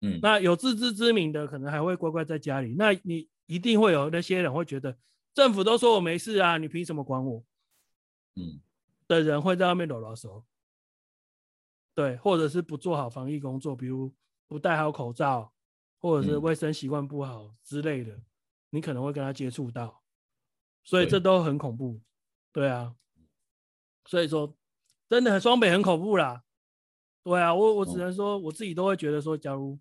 [0.00, 2.74] 嗯，那有自知之明的可能还会乖乖在家里。
[2.76, 4.98] 那你一定会有那些人会觉得
[5.32, 7.44] 政府都说我没事啊，你凭什么管我？
[8.34, 8.60] 嗯，
[9.06, 10.42] 的人会在外面啰啰嗦。
[11.94, 14.12] 对，或者是不做好防疫工作，比如
[14.48, 15.52] 不戴好口罩。
[16.02, 18.24] 或者是卫生习惯不好之类的，嗯、
[18.70, 20.02] 你可能会跟他接触到，
[20.82, 22.00] 所以这都很恐怖，
[22.50, 22.92] 对，对啊，
[24.04, 24.56] 所以说
[25.08, 26.44] 真的很双北很恐怖啦，
[27.22, 29.78] 对啊，我我只能说我自己都会觉得说，假如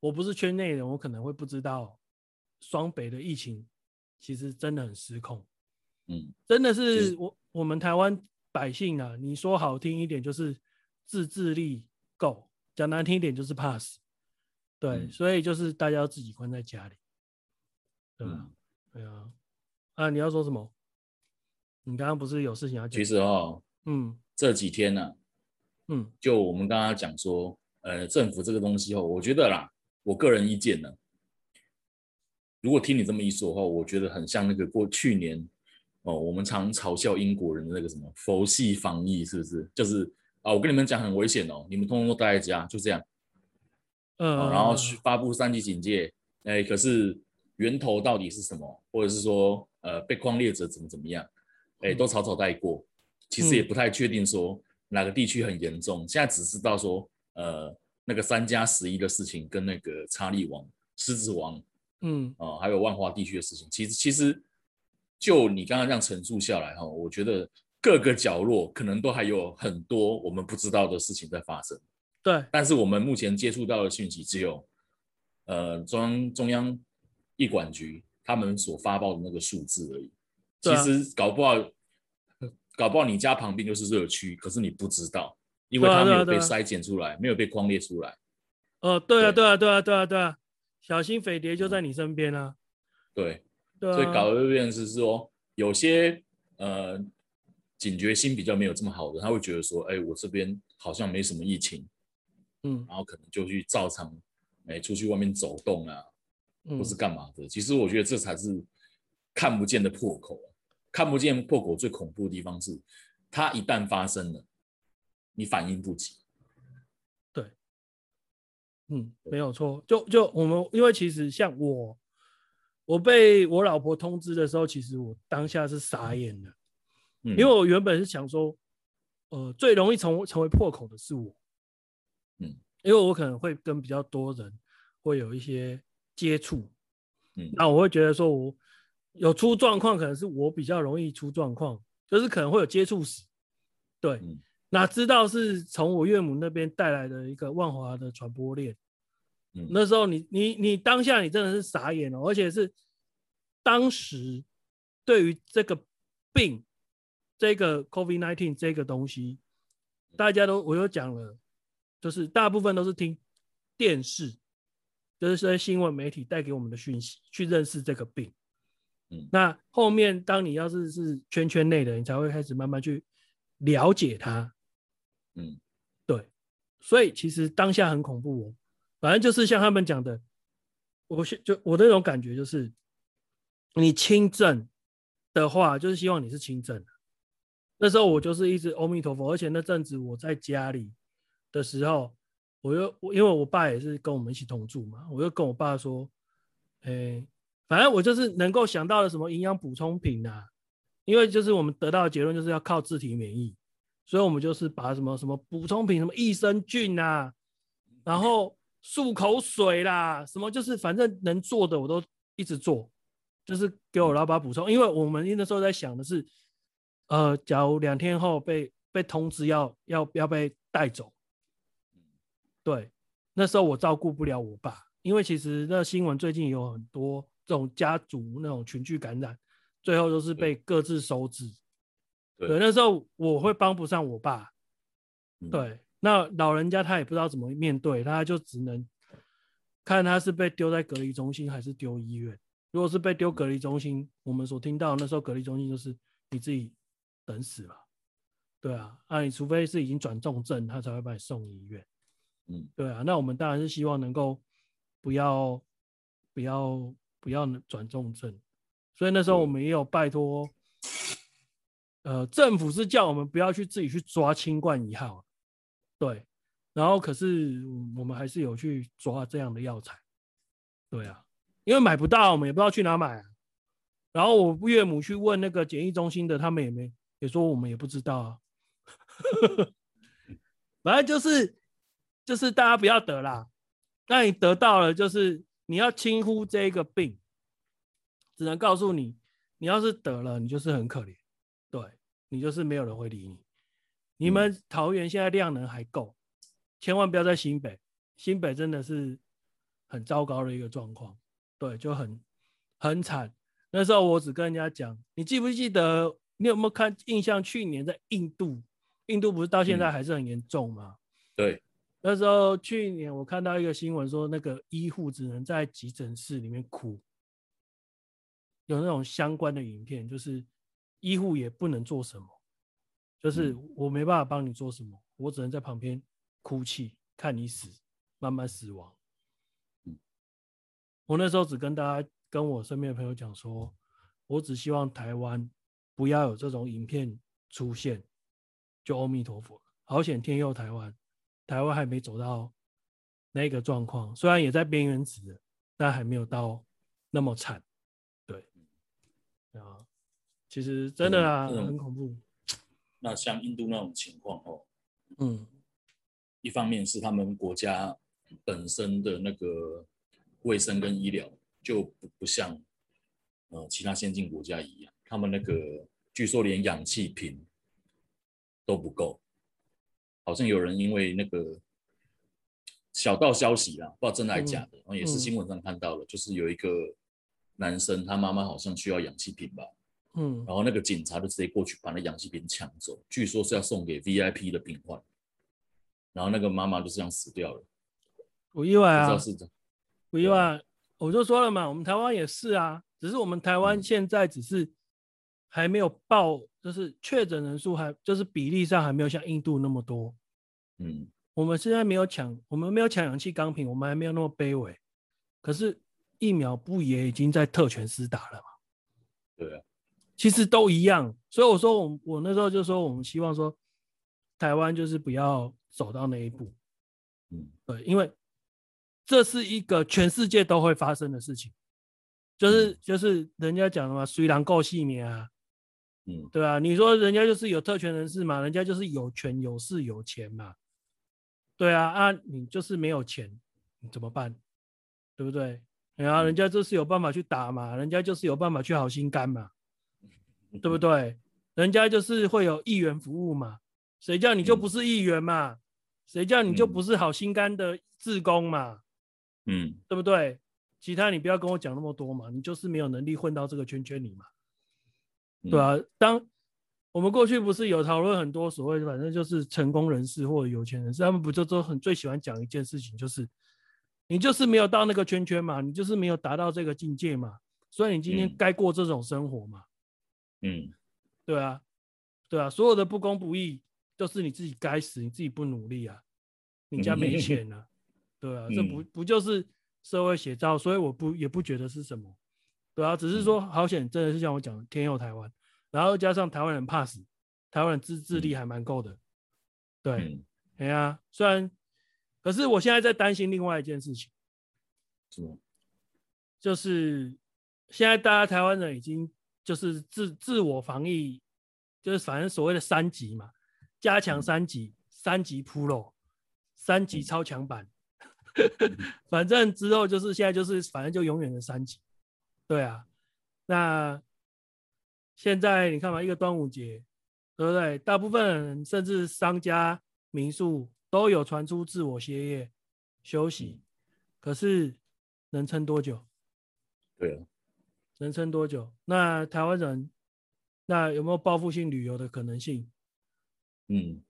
[0.00, 1.98] 我不是圈内人，我可能会不知道
[2.60, 3.68] 双北的疫情
[4.18, 5.46] 其实真的很失控，
[6.06, 10.56] 嗯，真的是我我们台湾百姓啊，你说好听一点就是
[11.04, 11.84] 自制力
[12.16, 14.00] 够，讲难听一点就是怕死。
[14.80, 16.94] 对，嗯、所以就是大家要自己关在家里，
[18.16, 18.34] 对吧？
[18.34, 18.52] 嗯、
[18.92, 19.32] 对啊，
[19.96, 20.72] 啊，你要说什么？
[21.88, 22.90] 你刚刚不是有事情要讲？
[22.90, 25.14] 其实哦，嗯，这几天呢、啊，
[25.88, 29.72] 嗯，就我们刚刚讲说，呃，政府这个东西哦，我觉得啦，
[30.02, 30.92] 我个人意见呢，
[32.60, 35.48] 如果听你这么一说的话，我觉得很像那个过去年
[36.02, 39.70] 哦，我们常嘲笑英国人的那个什么佛系防疫，是不是？
[39.74, 40.04] 就是
[40.42, 43.02] 啊，我跟你们讲很危险哦，你们通通都待在家，就这样。
[44.18, 47.18] 嗯、哦，然后发布三级警戒，哎，可是
[47.56, 48.82] 源头到底是什么？
[48.92, 51.26] 或者是说，呃，被框列者怎么怎么样？
[51.80, 52.84] 哎，都草草带过，
[53.30, 56.04] 其实也不太确定说哪个地区很严重。
[56.04, 61.62] 嗯、现在只知道说，呃，那个三加十一的事情跟那个查理王、狮子王，
[62.00, 64.42] 嗯，啊、呃，还有万华地区的事情，其实其实
[65.18, 67.48] 就你刚刚这样陈述下来哈，我觉得
[67.80, 71.78] 各个角落可能都还有很多我们不知道的事情在发生。
[72.22, 74.68] 对，但是我们目前接触到的讯息只有，
[75.44, 76.78] 呃，中央中央
[77.36, 80.10] 疫管局他们所发报的那个数字而已。
[80.60, 81.54] 其实搞不好，
[82.76, 85.36] 搞不好你家旁边就是热区，可是你不知道，
[85.68, 88.16] 因为他没有被筛检出来，没有被框列出来。
[88.80, 90.36] 哦，对啊，对啊，对啊，对啊，对啊，
[90.80, 92.54] 小心匪谍就在你身边啊。
[93.14, 93.42] 对，
[93.80, 96.22] 所以搞的变成是说，有些
[96.56, 96.98] 呃
[97.76, 101.88] 警觉心比较没有这么好的，他会觉得说，哎，我这边好像没什么疫情。
[102.64, 104.16] 嗯，然后可能就去照常，
[104.66, 106.02] 哎，出去外面走动啊，
[106.68, 107.44] 或是干嘛的。
[107.44, 108.64] 嗯、其实我觉得这才是
[109.32, 110.40] 看不见的破口。
[110.98, 112.76] 看不见破口最恐怖的地方是，
[113.30, 114.44] 它一旦发生了，
[115.34, 116.16] 你反应不及。
[117.32, 117.52] 对，
[118.88, 119.80] 嗯，没有错。
[119.86, 121.96] 就就我们，因为其实像我，
[122.84, 126.50] 我被我老婆通知的时候，其实我当下是傻眼的，
[127.22, 128.58] 嗯、因为我原本是想说，
[129.28, 131.32] 呃，最容易成成为破口的是我。
[132.38, 134.52] 嗯，因为我可能会跟比较多人
[135.00, 135.80] 会有一些
[136.16, 136.68] 接触，
[137.36, 138.52] 嗯，那我会觉得说，我
[139.12, 143.22] 有出状况，可能是我比较容易出状况，就是可能会有接触史，
[144.00, 144.38] 对，嗯、
[144.70, 148.76] 哪知道是从我岳母那边带来的一个万华的传播链，
[149.54, 152.72] 嗯，那时候你你你当下你真的是傻眼了，而且是
[153.62, 154.44] 当时
[155.04, 155.82] 对于这个
[156.32, 156.64] 病，
[157.38, 159.38] 这个 COVID nineteen 这个东西，
[160.16, 161.38] 大家都我又讲了。
[162.00, 163.18] 就是大部分都是听
[163.76, 164.30] 电视，
[165.18, 168.32] 就是这些新闻媒体带给我们的讯息，去认识这个病。
[169.10, 173.04] 嗯，那后面当你要是是圈圈内的，你才会开始慢慢去
[173.58, 174.54] 了解它。
[175.34, 175.58] 嗯，
[176.06, 176.28] 对。
[176.80, 178.54] 所以其实当下很恐怖哦，
[179.00, 180.20] 反正就是像他们讲的，
[181.06, 182.72] 我就我的那种感觉就是，
[183.74, 184.68] 你轻症
[185.32, 186.84] 的话，就是希望你是轻症。
[187.78, 190.92] 那时候我就是一直阿弥陀佛，而且那阵子我在家里。
[191.50, 192.14] 的时候，
[192.60, 196.06] 我又我因为我爸也是跟我们一起同住嘛，我又跟我爸说，
[196.82, 197.28] 哎、欸，
[197.68, 200.48] 反正我就是能够想到的什么营养补充品啊，
[201.04, 203.54] 因为就是我们得到的结论就是要靠自体免疫，
[204.06, 207.32] 所以我们就是把什么什么补充品，什么益生菌啊，
[208.04, 212.02] 然后漱口水啦，什么就是反正能做的我都
[212.36, 212.90] 一直做，
[213.44, 214.70] 就是给我老板补充。
[214.70, 216.26] 因为我们那时候在想的是，
[217.08, 221.12] 呃，假如两天后被被通知要要要被带走，
[222.62, 222.90] 对，
[223.34, 229.36] 那时候我照顾不了我爸，因为其实那新闻最近有很多这种家族那种群聚感染，
[229.82, 231.46] 最后都是被各自收治。
[232.36, 234.52] 对，对，那时候我会帮不上我爸，
[235.50, 235.80] 对。
[236.00, 238.86] 那老人家他也不知道怎么面对，他就只能
[239.84, 242.38] 看他是被丢在隔离中心还是丢医院。
[242.70, 245.96] 如果是被丢隔离中心，我们所听到那时候隔离中心就是
[246.30, 246.72] 你自己
[247.24, 247.74] 等死了，
[248.60, 251.84] 对啊，啊，你除非是已经转重症，他才会把你送医院。
[252.46, 254.40] 嗯，对啊，那我们当然是希望能够
[255.00, 255.60] 不要
[256.32, 258.38] 不要不要转重症，
[258.96, 260.48] 所以那时候我们也有拜托，
[262.02, 265.24] 呃，政府是叫我们不要去自己去抓清冠一号。
[265.98, 266.24] 对，
[266.72, 267.62] 然后可是
[267.96, 269.98] 我们还是有去抓这样的药材，
[270.88, 271.24] 对啊，
[271.64, 273.24] 因为买不到，我们也不知道去哪买啊。
[274.12, 278.38] 然后我岳母去问那个检疫中心的，他们也没也说我们也不知道啊。
[280.82, 281.58] 反正就是
[282.24, 283.48] 就是大家不要得啦，
[284.06, 287.18] 那你得到了，就是你要轻忽这个病，
[288.34, 289.18] 只能告诉你，
[289.58, 291.14] 你要是得了，你就是很可怜，
[291.70, 291.82] 对，
[292.30, 293.44] 你就是没有人会理你。
[294.16, 296.16] 你们桃园现在量能还够，
[296.80, 297.78] 千万不要在新北，
[298.16, 299.18] 新北真的是
[299.86, 301.18] 很糟糕的一个状况，
[301.58, 302.18] 对，就很
[302.78, 303.34] 很惨。
[303.70, 306.18] 那时候我只跟人家讲，你记不记得？
[306.38, 307.42] 你有没有看印象？
[307.42, 308.62] 去年在印度，
[309.06, 310.96] 印度不是到现在还是很严重吗？
[310.96, 311.62] 嗯，对，
[312.00, 317.00] 那时候去年我看到一个新闻说，那个医护只能在急诊室里面哭，
[318.66, 320.44] 有那种相关的影片，就是
[321.00, 322.26] 医护也不能做什么。
[323.20, 326.00] 就是我没办法帮你做什么，嗯、我只能在旁边
[326.40, 327.68] 哭泣，看你死，
[328.20, 328.96] 慢慢死亡。
[329.84, 329.98] 嗯、
[331.04, 333.74] 我那时候只跟大家、跟我身边的朋友讲说，
[334.28, 335.50] 我只希望台湾
[335.96, 337.18] 不要有这种影片
[337.50, 338.04] 出现，
[338.84, 339.60] 就阿弥陀佛。
[339.82, 340.94] 好险天佑台湾，
[341.48, 342.52] 台湾还没走到
[343.32, 345.40] 那个状况，虽然也在边缘值，
[345.78, 346.62] 但还没有到
[347.08, 347.64] 那么惨。
[348.26, 348.46] 对，
[349.52, 349.86] 啊，
[350.46, 352.14] 其实真的啊，嗯、很恐怖。
[352.98, 354.66] 那像印度那种情况哦，
[355.16, 355.46] 嗯，
[356.42, 357.96] 一方面是他们国家
[358.44, 359.86] 本身的那个
[360.42, 361.32] 卫生跟医疗
[361.62, 362.62] 就不不像
[363.48, 367.46] 呃其他先进国家一样，他们那个据说连氧气瓶
[368.66, 369.18] 都不够，
[370.28, 371.58] 好像有人因为那个
[372.92, 376.68] 小道消息啦，不知道真的还是假的，然后也是新闻上看到了，就是有一个
[377.56, 379.64] 男生他妈妈好像需要氧气瓶吧。
[380.18, 385.02] 嗯，然后那个警察就直接过去把那氧气瓶抢走，据说是要送给 VIP 的病患，
[386.12, 387.64] 然后那个妈妈就这样死掉了。
[388.52, 389.16] 不意外啊，
[390.10, 390.60] 不意外，
[390.98, 394.70] 我就说了嘛，我们台湾也是啊，只是我们台湾现在只是
[395.48, 400.14] 还没有报，就是确诊人数还就是比例上还没有像印度那么多。
[400.76, 404.78] 嗯，我们现在没有抢，我们没有抢氧气钢瓶，我们还没有那么卑微，
[405.40, 405.80] 可是
[406.18, 408.44] 疫苗不也已经在特权施打了吗？
[409.34, 409.62] 对啊。
[410.14, 413.56] 其实都一样，所以我说我我那时候就说我们希望说
[414.36, 416.52] 台湾就是不要走到那一步，
[417.30, 418.12] 嗯，对，因为
[419.06, 421.50] 这是一个全世界都会发生的事情，
[422.36, 425.30] 就是就是人家讲的嘛，虽然够细腻啊，
[426.08, 430.54] 嗯，对啊，你说人家就是有特权人士嘛，人家就是有权有势有钱嘛，
[431.56, 433.30] 对啊，啊，你就是没有钱，
[433.80, 434.34] 你怎么办？
[435.16, 435.60] 对不对？
[435.96, 439.50] 然后人家就是有办法去打嘛，人家就是有办法去好心肝嘛。
[440.50, 441.18] 对不对？
[441.56, 443.58] 人家就是会有议员服务嘛，
[444.00, 445.50] 谁叫你就不是议员嘛？
[445.50, 445.58] 嗯、
[446.06, 448.80] 谁叫你就不是好心肝的志工嘛？
[449.44, 450.40] 嗯，对不对？
[450.80, 454.37] 其他你不要跟我讲那么多嘛，你就是没有能力混到这个圈圈里嘛，嗯、
[455.42, 456.24] 对啊，当
[456.92, 463.28] 我们过去不是有讨论很多所谓反正就是成功人士或者有钱人士，他们不就都很最喜欢讲一件事情，就是
[464.08, 467.38] 你就是没有到那个圈圈嘛，你就是没有达到这个境界嘛，
[467.70, 469.64] 所以你今天该过这种生活嘛。
[470.42, 470.72] 嗯，
[471.24, 471.60] 对啊，
[472.28, 473.62] 对啊，所有的不公不义
[473.96, 476.02] 都是你自己该死，你自己不努力啊，
[476.70, 477.66] 你家没钱啊，
[478.18, 479.46] 对啊，这不不就是
[479.82, 480.58] 社会写照？
[480.58, 482.17] 所以我不也不觉得是什么，
[482.78, 485.32] 对啊，只是说好险，真的是像我讲的，天佑台湾，
[485.72, 487.04] 然后加上台湾人怕死，
[487.50, 488.96] 台湾人自制力还蛮够的，
[489.82, 490.24] 对，
[490.58, 491.50] 哎呀，虽然，
[492.22, 494.12] 可是我现在在担心另外一件事情，
[495.10, 495.36] 什么？
[496.38, 497.18] 就是
[497.68, 499.10] 现在大家台湾人已经。
[499.44, 501.22] 就是自自我防疫，
[501.82, 503.30] 就是反正所谓的三级嘛，
[503.80, 505.94] 加强三级，三级 Pro，
[506.54, 507.66] 三级超强版，
[509.08, 511.78] 反正之后就是现在就是反正就永远的三级，
[512.48, 512.84] 对啊。
[513.46, 514.02] 那
[515.14, 516.82] 现在你看嘛，一个端午节，
[517.36, 517.78] 对不对？
[517.78, 519.80] 大部分人甚至商家、
[520.10, 522.50] 民宿都有传出自我歇业、
[523.02, 523.60] 休息，
[524.18, 524.74] 可是
[525.30, 526.04] 能撑多久？
[526.96, 527.22] 对啊，
[527.98, 528.72] 能撑多久？
[528.84, 529.90] 那台湾人，
[530.66, 532.70] 那有没有报复性旅游的可能性？
[533.68, 534.02] 嗯，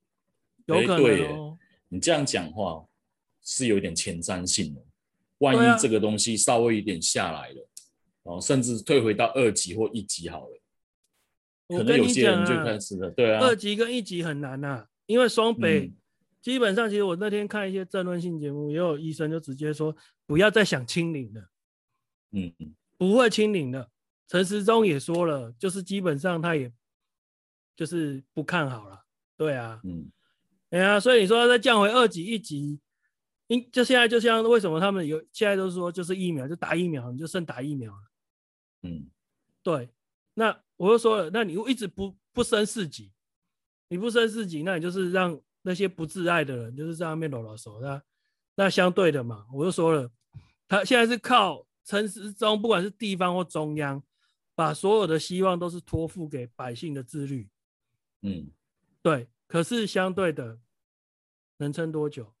[0.65, 1.57] 有可能哦。
[1.87, 2.87] 你这样讲话
[3.41, 4.85] 是有点前瞻性的，
[5.39, 7.69] 万一这个东西稍微有点下来了，
[8.29, 10.61] 然后甚至退回到二级或一级好了，
[11.75, 13.09] 可能有些人就开始了。
[13.09, 15.91] 对啊，二级跟一级很难呐，因为双北
[16.39, 19.95] 基本上，其实我那天看一些政论性节目，也有医生就直接说，
[20.27, 21.49] 不要再想清零了。
[22.33, 22.53] 嗯，
[22.99, 23.89] 不会清零的。
[24.27, 26.71] 陈时中也说了，就是基本上他也
[27.75, 29.05] 就是不看好了。
[29.35, 30.11] 对啊，嗯。
[30.69, 32.79] 哎呀，所以你说再降回二级、一级，
[33.47, 38.08] 因就现在就像为什么他们有现在都说就是疫苗就打疫苗，你就剩打疫苗了。
[38.83, 39.09] 嗯，
[39.63, 39.89] 对。
[40.33, 43.11] 那我就说了，那你一直不不升四级，
[43.89, 47.79] 你不升四级，那你就是让那些不自爱的人就是在那边搂搂手。
[47.81, 48.01] 那
[48.55, 50.09] 那相对的嘛，我就说了，
[50.67, 54.01] 他现在是靠陈时中，不管是地方或中央，
[54.55, 57.49] 把所有的希望都是托付给百姓的自律。
[58.21, 58.49] 嗯，
[59.01, 59.27] 对。
[59.47, 60.59] 可是相对的，
[61.57, 62.33] 能撑多久？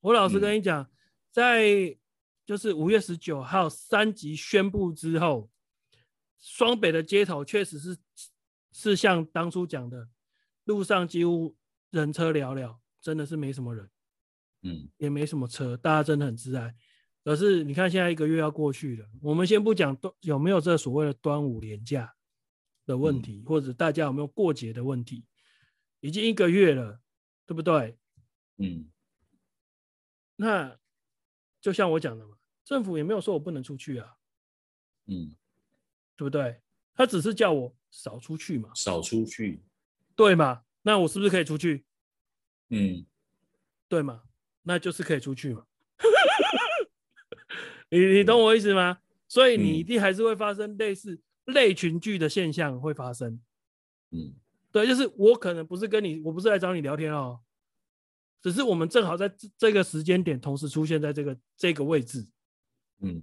[0.00, 0.90] 我老实跟你讲，
[1.30, 1.96] 在
[2.44, 5.48] 就是五月十九号三级宣布之后，
[6.40, 7.96] 双北的街头确实是
[8.72, 10.08] 是像当初讲的，
[10.64, 11.56] 路上几乎
[11.90, 13.90] 人车寥寥，真的是没什么人，
[14.62, 16.74] 嗯，也没什么车，大家真的很自爱。
[17.22, 22.14] 可是你看，现在一个月要过去了，我们先不讲端有没有这所谓的端午连假
[22.86, 25.26] 的问题，或者大家有没有过节的问题。
[26.00, 27.02] 已经一个月了，
[27.44, 27.98] 对不对？
[28.56, 28.90] 嗯，
[30.36, 30.78] 那
[31.60, 34.16] 就像我讲的嘛，政府也没有说我不能出去啊，
[35.04, 35.36] 嗯，
[36.20, 36.60] 对不对？
[36.94, 39.62] 他只是叫我少出去嘛，少出去，
[40.14, 40.62] 对嘛？
[40.82, 41.86] 那我是不是可以出去？
[42.68, 43.06] 嗯，
[43.88, 44.22] 对嘛？
[44.62, 45.64] 那就是可以出去嘛。
[47.88, 48.98] 你你懂我意思吗？
[49.26, 53.40] 所以你一定还是会发生类似类群聚的现象会发生，
[54.10, 54.34] 嗯。
[54.70, 57.40] 对，就是我可能不是跟你，我不是来找你聊天哦，
[58.40, 62.28] 只是我们正好在这个时间点同时出现在这个这个位置。
[63.00, 63.22] 嗯，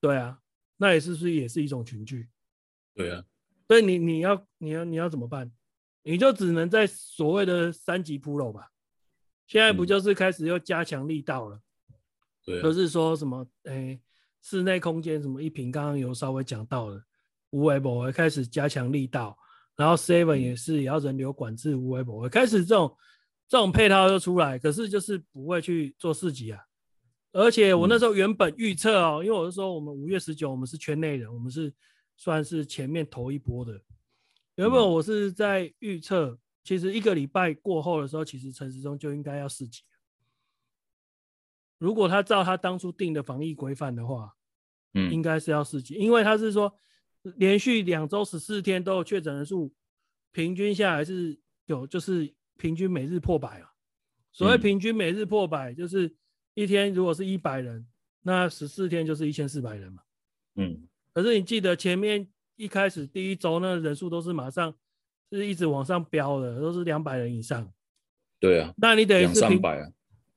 [0.00, 0.38] 对啊，
[0.78, 2.26] 那也是不是也是一种群聚？
[2.94, 3.22] 对啊，
[3.68, 5.52] 所以你你要你要你要怎么办？
[6.02, 8.70] 你就只能在所谓的三级铺路吧。
[9.46, 11.60] 现在不就是开始又加强力道了？
[12.44, 13.46] 对、啊，都是说什么？
[13.64, 14.00] 哎，
[14.40, 17.02] 室内空间什么一平，刚刚有稍微讲到了，
[17.50, 19.36] 无为不为开始加强力道。
[19.76, 22.96] 然后 Seven 也是也要人流管制，无微不微，开始这种
[23.46, 26.60] 这种配套就出来，可是就是不会去做四级啊。
[27.32, 31.72] 而且我那时候原本预测哦，因为我是说我们五月十九我们是圈内人，我们是
[32.16, 33.80] 算是前面头一波的。
[34.56, 39.82] 原本我是在预测，其实一个礼拜过后的时候，其实陈时中就应该要四级。
[41.78, 44.34] 如果他照他当初定的防疫规范的话，
[44.94, 46.74] 嗯，应该是要四级，因为他是说。
[47.36, 49.74] 连续两周十四天都有确诊人数，
[50.30, 53.70] 平均下来是有，就是平均每日破百啊。
[54.32, 56.16] 所谓平均每日破百，就是
[56.62, 57.86] 一天如果是一百人，
[58.22, 60.02] 那十四天就是一千四百人嘛。
[60.56, 60.88] 嗯。
[61.12, 64.74] 可是你记得前面一开始第一周那个人数都是马上
[65.30, 67.72] 是一直往上飙的，都是两百人以上。
[68.40, 68.72] 对啊。
[68.76, 69.90] 那你等于是两三百啊。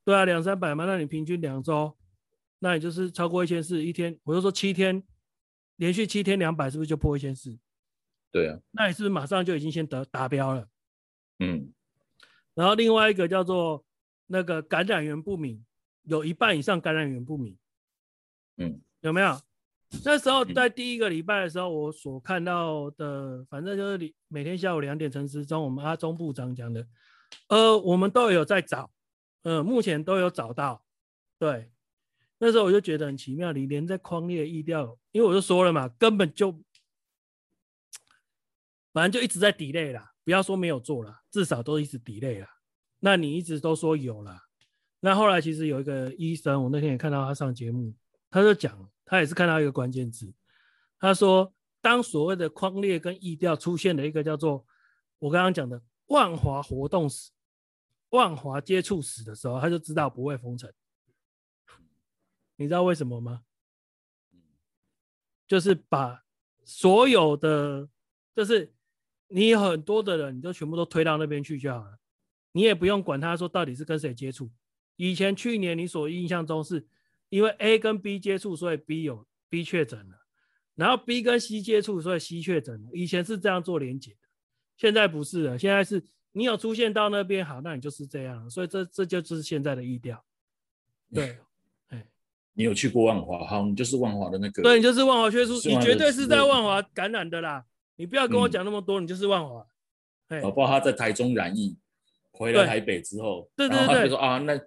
[0.04, 1.96] 对啊，两三百嘛，那你平均两周，
[2.58, 5.02] 那你就是超过一千四一天，我就说七天。
[5.76, 7.58] 连续七天两百，是不是就破一千四？
[8.30, 10.68] 对啊，那你是不是马上就已经先得达标了？
[11.40, 11.72] 嗯，
[12.54, 13.84] 然后另外一个叫做
[14.26, 15.64] 那个感染源不明，
[16.04, 17.56] 有一半以上感染源不明。
[18.56, 19.40] 嗯，有没有？
[20.04, 26.86] 那时候在第一个礼拜的时候，我所看到的，反正就是每天下午两点，陈时中我们阿中部长讲的，
[27.48, 28.90] 呃，我们都有在找，
[29.42, 30.84] 呃，目前都有找到，
[31.38, 31.70] 对。
[32.38, 36.50] 那时候我就觉得很奇妙，你连在框列意调，因为我就说了嘛，根本就
[38.92, 42.48] 反正就一直在 delay 啦，不要说没有做了，至少都一直 delay 啦。
[42.98, 44.41] 那你一直都说有了，
[45.04, 47.92] 那后来其实有一个医生，我那天也看到他上节目，
[48.30, 50.32] 他就讲，他也是看到一个关键字，
[51.00, 54.64] 他说当所谓的框列跟疫调出现了一个叫做
[55.18, 57.32] 我刚刚讲的万华活动史、
[58.10, 60.72] 万华接触史的时候，他就知道不会封城。
[62.54, 63.42] 你知道为什么吗？
[65.48, 66.22] 就是把
[66.64, 67.88] 所有的，
[68.36, 68.72] 就是
[69.26, 71.98] 你很多的人，你就全部都推到那边去就好了。
[72.52, 74.48] 你也不用管他说到底是跟谁接触，
[74.96, 76.86] 以前去年你所印象中是
[77.28, 80.16] 因为 A 跟 B 接触，所以 B 有 B 确诊了，
[80.74, 82.90] 然后 B 跟 C 接触，所以 C 确诊了。
[82.92, 84.28] 以前是这样做连结的，
[84.76, 90.24] 现在不是了，现在是你有出现到那边好，那你就是这样，所以这这就是现在的意调。
[91.12, 91.38] 对，
[91.88, 92.06] 哎，
[92.54, 97.64] 你有去过万华，好，你就是万华的那个，对，你就是万华缺书，你绝对是在万华感染的啦，
[97.96, 99.66] 你不要跟我讲那么多，嗯、你就是万华。
[100.40, 101.76] 宝宝他在台中染疫，
[102.30, 104.58] 回来台北之后，对对对，对，他就说啊，那，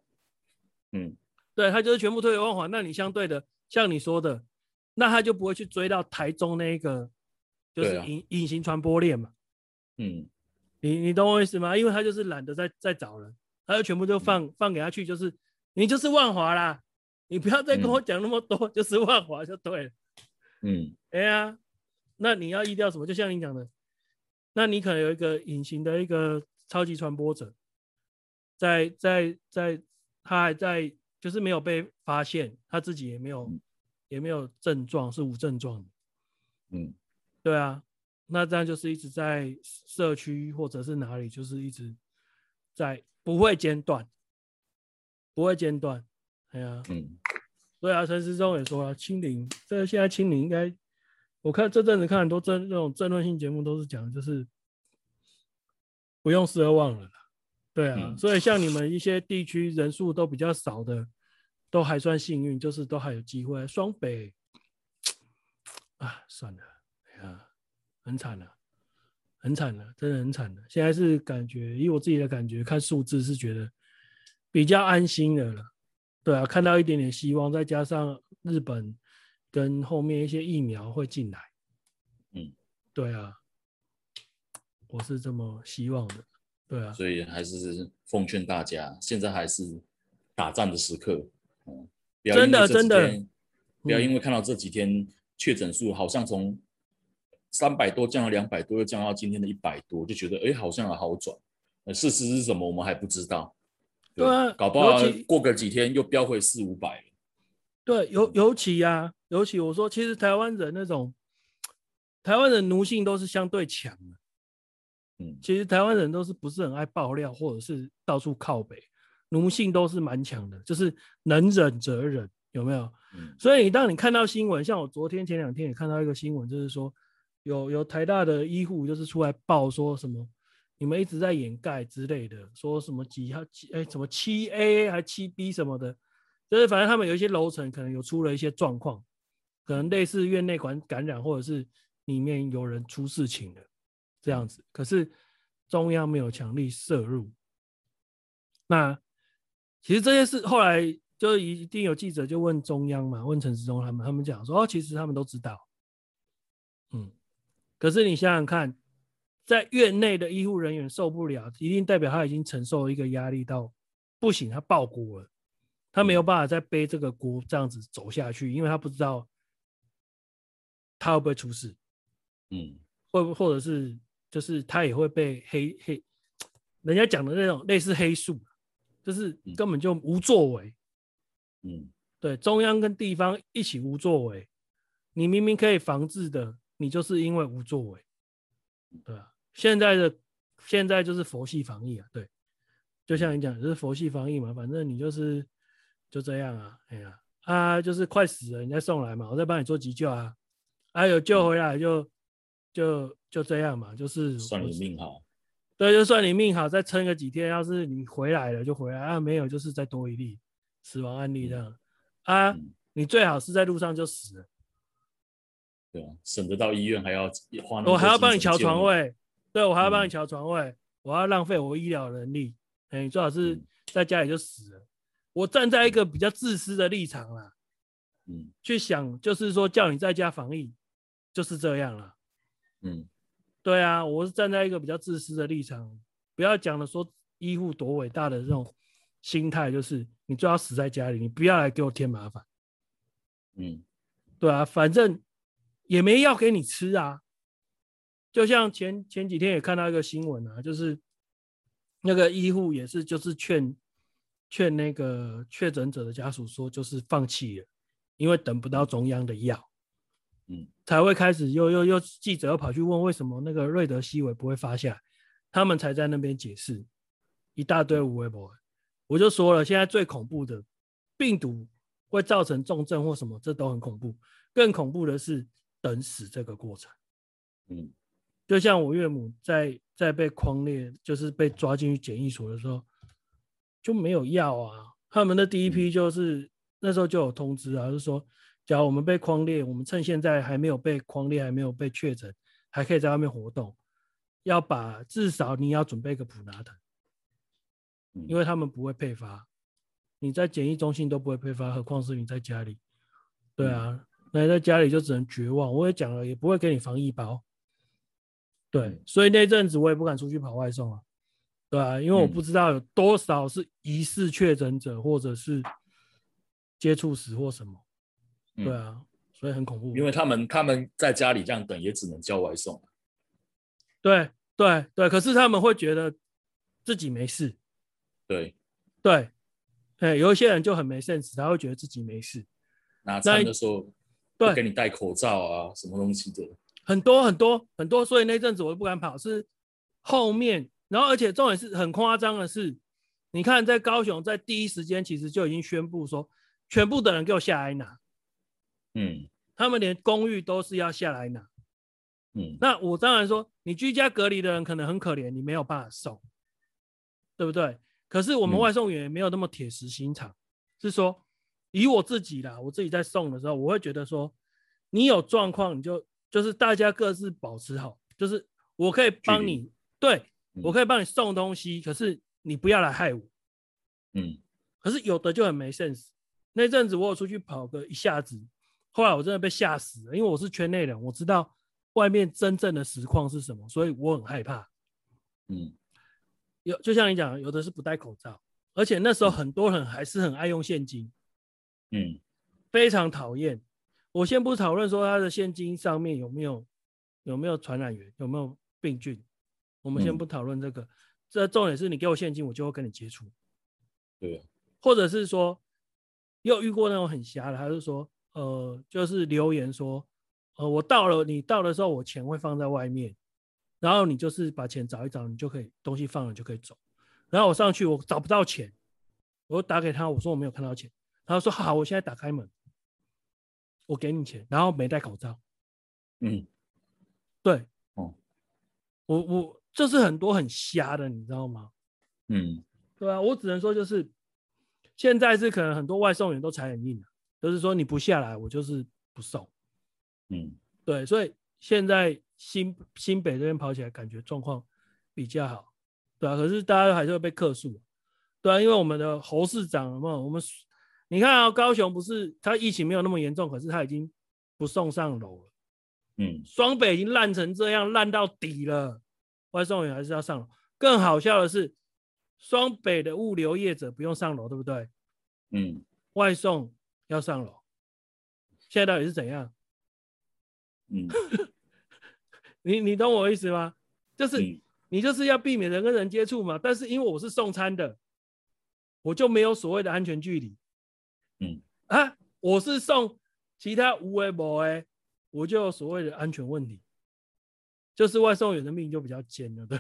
[0.95, 1.15] 嗯，
[1.53, 4.45] 对他就是全部推给万华，那你相对的，像你说的，
[4.93, 7.11] 那他就不会去追到台中那一个，
[7.73, 9.33] 就是隐隐形传播链嘛，
[9.97, 10.29] 嗯，
[10.79, 11.75] 你你懂我意思吗？
[11.77, 13.35] 因为他就是懒得再再找人，
[13.67, 15.33] 他就全部就放、嗯、放给他去，就是
[15.73, 16.81] 你就是万华啦，
[17.27, 19.91] 你不要再跟我讲那么多，嗯、就是万华就对了，
[20.61, 21.57] 嗯，哎呀，
[22.17, 23.05] 那你要意料什么？
[23.05, 23.67] 就像你讲的。
[24.57, 27.53] 那你可能有一个隐形的一个超级传播者，
[28.55, 29.81] 在在在，
[30.25, 33.61] 他还在，就是没有被发现，他自己也没有、嗯、
[34.09, 35.89] 也没有症状，是无症状的。
[36.71, 36.93] 嗯，
[37.43, 37.83] 对啊，
[38.25, 41.95] 那这样就是一直在社区或者是哪里，就是一直
[42.73, 44.09] 在不会间断，
[45.33, 46.03] 不会间断。
[46.49, 47.17] 哎呀，嗯，
[47.79, 50.75] 对啊，陈时中也说了，清零，这现在清零应该。
[51.41, 54.47] 我看这阵子看很多争那种争论性节目，都是讲就是
[56.23, 57.11] 不用四二忘了，
[57.75, 61.07] 对啊、嗯，所以像你们一些地区人数都比较少的，
[61.69, 63.67] 都还算幸运，就是都还有机会。
[63.67, 64.33] 双北
[65.97, 66.63] 啊，算了，
[67.03, 67.47] 哎呀，
[68.01, 68.51] 很惨了，
[69.37, 70.63] 很惨了，真的很惨了。
[70.67, 73.69] 现在是感觉，以我自己的感觉，看数字是觉得
[74.49, 75.63] 比较安心的了，
[76.23, 78.97] 对啊，看到一点点希望，再加上日本。
[79.51, 81.39] 跟后面一些疫苗会进来，
[82.33, 82.53] 嗯，
[82.91, 83.39] 对啊，
[84.87, 86.15] 我是这么希望的，
[86.67, 89.63] 对啊，所以还是奉劝大家，现在还是
[90.33, 91.25] 打仗的时刻，
[91.65, 91.87] 嗯，
[92.23, 93.23] 真的真的，
[93.81, 95.07] 不要因为看到这几天
[95.37, 96.57] 确诊数好像从
[97.51, 101.37] 三百多降到两百多，又降到今天的一百多，就觉得哎，好像有好转，
[101.85, 103.55] 呃，事实是什么我们还不知道，
[104.13, 107.05] 对啊，搞不好过个几天又飙回四五百了，
[107.83, 109.13] 对，尤尤其呀。
[109.29, 111.11] 尤其我说，其实台湾人那种，
[112.21, 114.19] 台湾人奴性都是相对强的。
[115.19, 118.77] 嗯，其实台湾人都是不是很爱爆料，或者是到处靠北，
[119.29, 120.93] 奴性都是蛮强的，就是
[121.23, 122.91] 能忍则忍，有没有？
[123.13, 123.35] 嗯。
[123.39, 126.93] 所以你当你看到新闻，像我昨天前两天也看到一个新闻，就是说
[127.43, 130.27] 有有台大的医护就是出来报说什么，
[130.77, 135.95] 你们一直在掩盖之类的，说什么几号几哎什么七 A 还七 B 什么的，
[136.49, 139.03] 就是反正他们有一些楼层可能有出了一些状况。
[139.67, 141.65] 可能类似院内感感染，或者是
[142.05, 143.61] 里面有人出事情了，
[144.25, 144.65] 这样子。
[144.71, 145.11] 可是
[145.67, 147.31] 中央没有强力摄入。
[148.65, 148.99] 那
[149.83, 150.81] 其实这些事后来
[151.15, 155.67] 就一定有记者就问中央嘛，问陈时中他们，他们讲说哦，其实他们都知道。
[156.91, 157.11] 嗯，
[157.77, 158.75] 可是你想想看，
[159.45, 163.71] 在院内的医护人员受不了，一定代表他已经承受一个压力到
[164.19, 165.29] 不行，他爆锅了，
[165.91, 169.27] 他没有办法再背这个锅这样子走下去，因为他不知道。
[170.97, 171.75] 他会不会出事？
[172.49, 172.79] 嗯，
[173.11, 173.99] 会不或者是
[174.29, 176.03] 就是他也会被黑黑，
[176.81, 178.39] 人家讲的那种类似黑数，
[179.03, 180.73] 就是根本就无作为。
[181.63, 184.47] 嗯，对，中央跟地方一起无作为，
[185.13, 188.05] 你明明可以防治的，你就是因为无作为。
[189.03, 190.15] 对啊，现在的
[190.65, 192.29] 现在就是佛系防疫啊，对，
[193.05, 195.45] 就像你讲，就是佛系防疫嘛，反正你就是
[196.09, 200.35] 就这样啊，哎呀啊，就是快死了，你再送来嘛，我再帮你做急救啊。
[200.93, 202.09] 啊有救回来就
[202.75, 205.23] 就就这样嘛，就是算你命好。
[205.77, 207.47] 对，就算你命好，再撑个几天。
[207.47, 210.37] 要是你回来了就回来啊，没有就是再多一例
[210.83, 211.73] 死亡案例这样
[212.23, 212.73] 啊、嗯。
[212.91, 214.49] 你最好是在路上就死了，
[215.93, 217.31] 对啊，省得到医院还要
[217.63, 217.89] 花那。
[217.91, 219.15] 我还要帮你瞧床位，
[219.53, 222.55] 对，我还要帮你瞧床位，嗯、我要浪费我医疗能力。
[222.89, 223.57] 哎，你最好是
[223.93, 224.85] 在家里就死了。
[225.31, 227.53] 我站在一个比较自私的立场啦，
[228.27, 230.73] 嗯，去想就是说叫你在家防疫。
[231.33, 232.14] 就是这样了，
[232.87, 233.03] 嗯，
[233.63, 235.99] 对啊，我是站在一个比较自私的立场，
[236.35, 238.75] 不要讲了说医护多伟大的这种
[239.23, 242.45] 心态，就是你最好死在家里，你不要来给我添麻烦，
[243.55, 243.83] 嗯，
[244.37, 245.19] 对啊，反正
[245.87, 247.21] 也没药给你吃啊，
[248.31, 250.99] 就像前前几天也看到一个新闻啊，就是
[252.01, 253.75] 那个医护也是就是劝
[254.47, 257.65] 劝那个确诊者的家属说，就是放弃了，
[258.17, 259.67] 因为等不到中央的药。
[260.47, 265.01] 嗯，才会开始又又又记者又跑去问为什么那个瑞德西韦不会发下来，
[265.51, 266.85] 他们才在那边解释
[267.55, 268.51] 一大堆无微博，
[269.07, 270.63] 我就说了，现在最恐怖的
[271.17, 271.67] 病毒
[272.07, 274.15] 会造成重症或什么，这都很恐怖。
[274.53, 275.47] 更恐怖的是
[275.81, 276.91] 等死这个过程。
[277.69, 277.91] 嗯，
[278.47, 282.83] 就像我岳母在在被框列，就是被抓进去检疫所的时候，
[283.81, 284.93] 就没有药啊。
[285.09, 288.25] 他们的第一批就是、嗯、那时候就有通知啊，就说，
[288.65, 292.33] 假如我们被框列，我们趁现在还没有被框列，还没有被确诊，
[292.69, 293.75] 还可以在外面活动，
[294.43, 296.75] 要把至少你要准备个普拿疼。
[298.27, 299.45] 因为他们不会配发，
[300.19, 302.79] 你在检疫中心都不会配发，何况是你在家里。
[303.55, 305.71] 对啊，那你在家里就只能绝望。
[305.71, 307.43] 我也讲了，也不会给你防疫包。
[308.71, 311.01] 对，所以那阵子我也不敢出去跑外送啊。
[311.69, 315.61] 对啊，因为我不知道有多少是疑似确诊者，或者是
[316.79, 317.84] 接触史或什么。
[318.55, 319.01] 对啊，
[319.33, 319.95] 所以很恐怖。
[319.95, 322.81] 因为他们他们在家里这样等，也只能叫外送。
[324.01, 326.13] 对对对，可是他们会觉得
[326.83, 327.57] 自己没事。
[328.27, 328.55] 对，
[329.01, 329.29] 对，
[329.97, 332.45] 哎，有一些人就很没 sense，他会觉得自己没事。
[333.03, 333.91] 拿餐的时候，
[334.37, 336.43] 对，给你戴口罩啊，什么东西的，
[336.85, 339.17] 很多很多很多，所以那阵子我都不敢跑。
[339.17, 339.45] 是
[340.01, 342.77] 后面，然后而且重点是很夸张的是，
[343.31, 346.29] 你看在高雄，在第一时间其实就已经宣布说，
[346.69, 347.99] 全部的人给我下来拿。
[348.95, 351.47] 嗯，他们连公寓都是要下来拿。
[352.33, 356.21] 嗯，那我当然说，你居家隔离的人可能很可怜，你没有办法送，
[357.37, 357.79] 对不对？
[358.07, 360.35] 可是我们外送员也没有那么铁石心肠，嗯、
[360.81, 361.25] 是说
[361.71, 364.33] 以我自己啦，我自己在送的时候，我会觉得说，
[364.89, 370.17] 你有状况你就就是大家各自保持好，就是我可以帮你，对、
[370.53, 373.21] 嗯、我可以帮你送东西，可是你不要来害我。
[374.13, 374.37] 嗯，
[374.79, 376.09] 可是有的就很没 sense。
[376.53, 378.41] 那阵子我有出去跑个一下子，
[378.95, 381.53] 后来我真的被吓死了，因为我是圈内人，我知道
[381.93, 384.69] 外面真正的实况是什么，所以我很害怕。
[385.49, 385.75] 嗯。
[386.63, 388.41] 有，就像你讲，有的是不戴口罩，
[388.73, 391.11] 而且那时候很多人还是很爱用现金，
[391.91, 392.21] 嗯，
[392.71, 393.61] 非常讨厌。
[394.13, 396.65] 我先不讨论说他的现金上面有没有
[397.23, 399.21] 有没有传染源，有没有病菌，
[399.81, 400.81] 我们先不讨论这个。
[400.81, 400.87] 嗯、
[401.29, 403.29] 这重点是你给我现金，我就会跟你接触。
[404.21, 404.41] 对，
[404.79, 405.61] 或者是说，
[406.43, 410.05] 又遇过那种很瞎的，他就说，呃，就是留言说，
[410.57, 413.15] 呃，我到了，你到的时候，我钱会放在外面。
[413.79, 416.77] 然后你就是把钱找一找，你就可以东西放了就可以走。
[417.29, 418.73] 然后我上去我找不到钱，
[419.47, 420.91] 我打给他，我说我没有看到钱。
[421.25, 422.49] 他说好，我现在打开门，
[423.85, 424.45] 我给你钱。
[424.49, 425.39] 然后没戴口罩。
[426.19, 426.45] 嗯，
[427.41, 428.15] 对，哦，
[429.05, 431.71] 我我这是很多很瞎的，你知道吗？
[432.27, 432.63] 嗯，
[432.97, 434.09] 对啊，我只能说就是
[434.97, 437.03] 现在是可能很多外送员都踩很硬，
[437.45, 439.49] 就是说你不下来，我就是不送。
[440.29, 440.51] 嗯，
[440.83, 442.21] 对，所以现在。
[442.37, 444.61] 新新北这边跑起来感觉状况
[445.13, 445.71] 比较好，
[446.19, 447.81] 对啊，可是大家还是会被克诉，
[448.41, 450.21] 对啊，因为我们的侯市长有没有？
[450.21, 450.41] 我们
[451.07, 454.11] 你看啊，高雄不是他疫情没有那么严重，可是他已经
[454.57, 455.51] 不送上楼了。
[456.17, 459.01] 嗯，双北已经烂成这样，烂到底了，
[459.51, 460.45] 外送员还是要上楼。
[460.77, 461.73] 更好笑的是，
[462.37, 464.89] 双北的物流业者不用上楼，对不对？
[465.51, 465.81] 嗯，
[466.13, 466.73] 外送
[467.07, 467.61] 要上楼，
[468.69, 469.53] 现在到底是怎样？
[470.87, 471.07] 嗯。
[472.61, 473.75] 你你懂我意思吗？
[474.17, 474.37] 就是
[474.89, 476.57] 你就是要避免人跟人接触嘛。
[476.57, 477.99] 但是因为我是送餐的，
[479.03, 480.57] 我就没有所谓的安全距离。
[481.41, 483.19] 嗯啊，我是送
[483.59, 484.83] 其他无为博哎，
[485.29, 486.81] 我就有所谓的安全问题。
[487.93, 489.77] 就是外送员的命就比较尖了，对。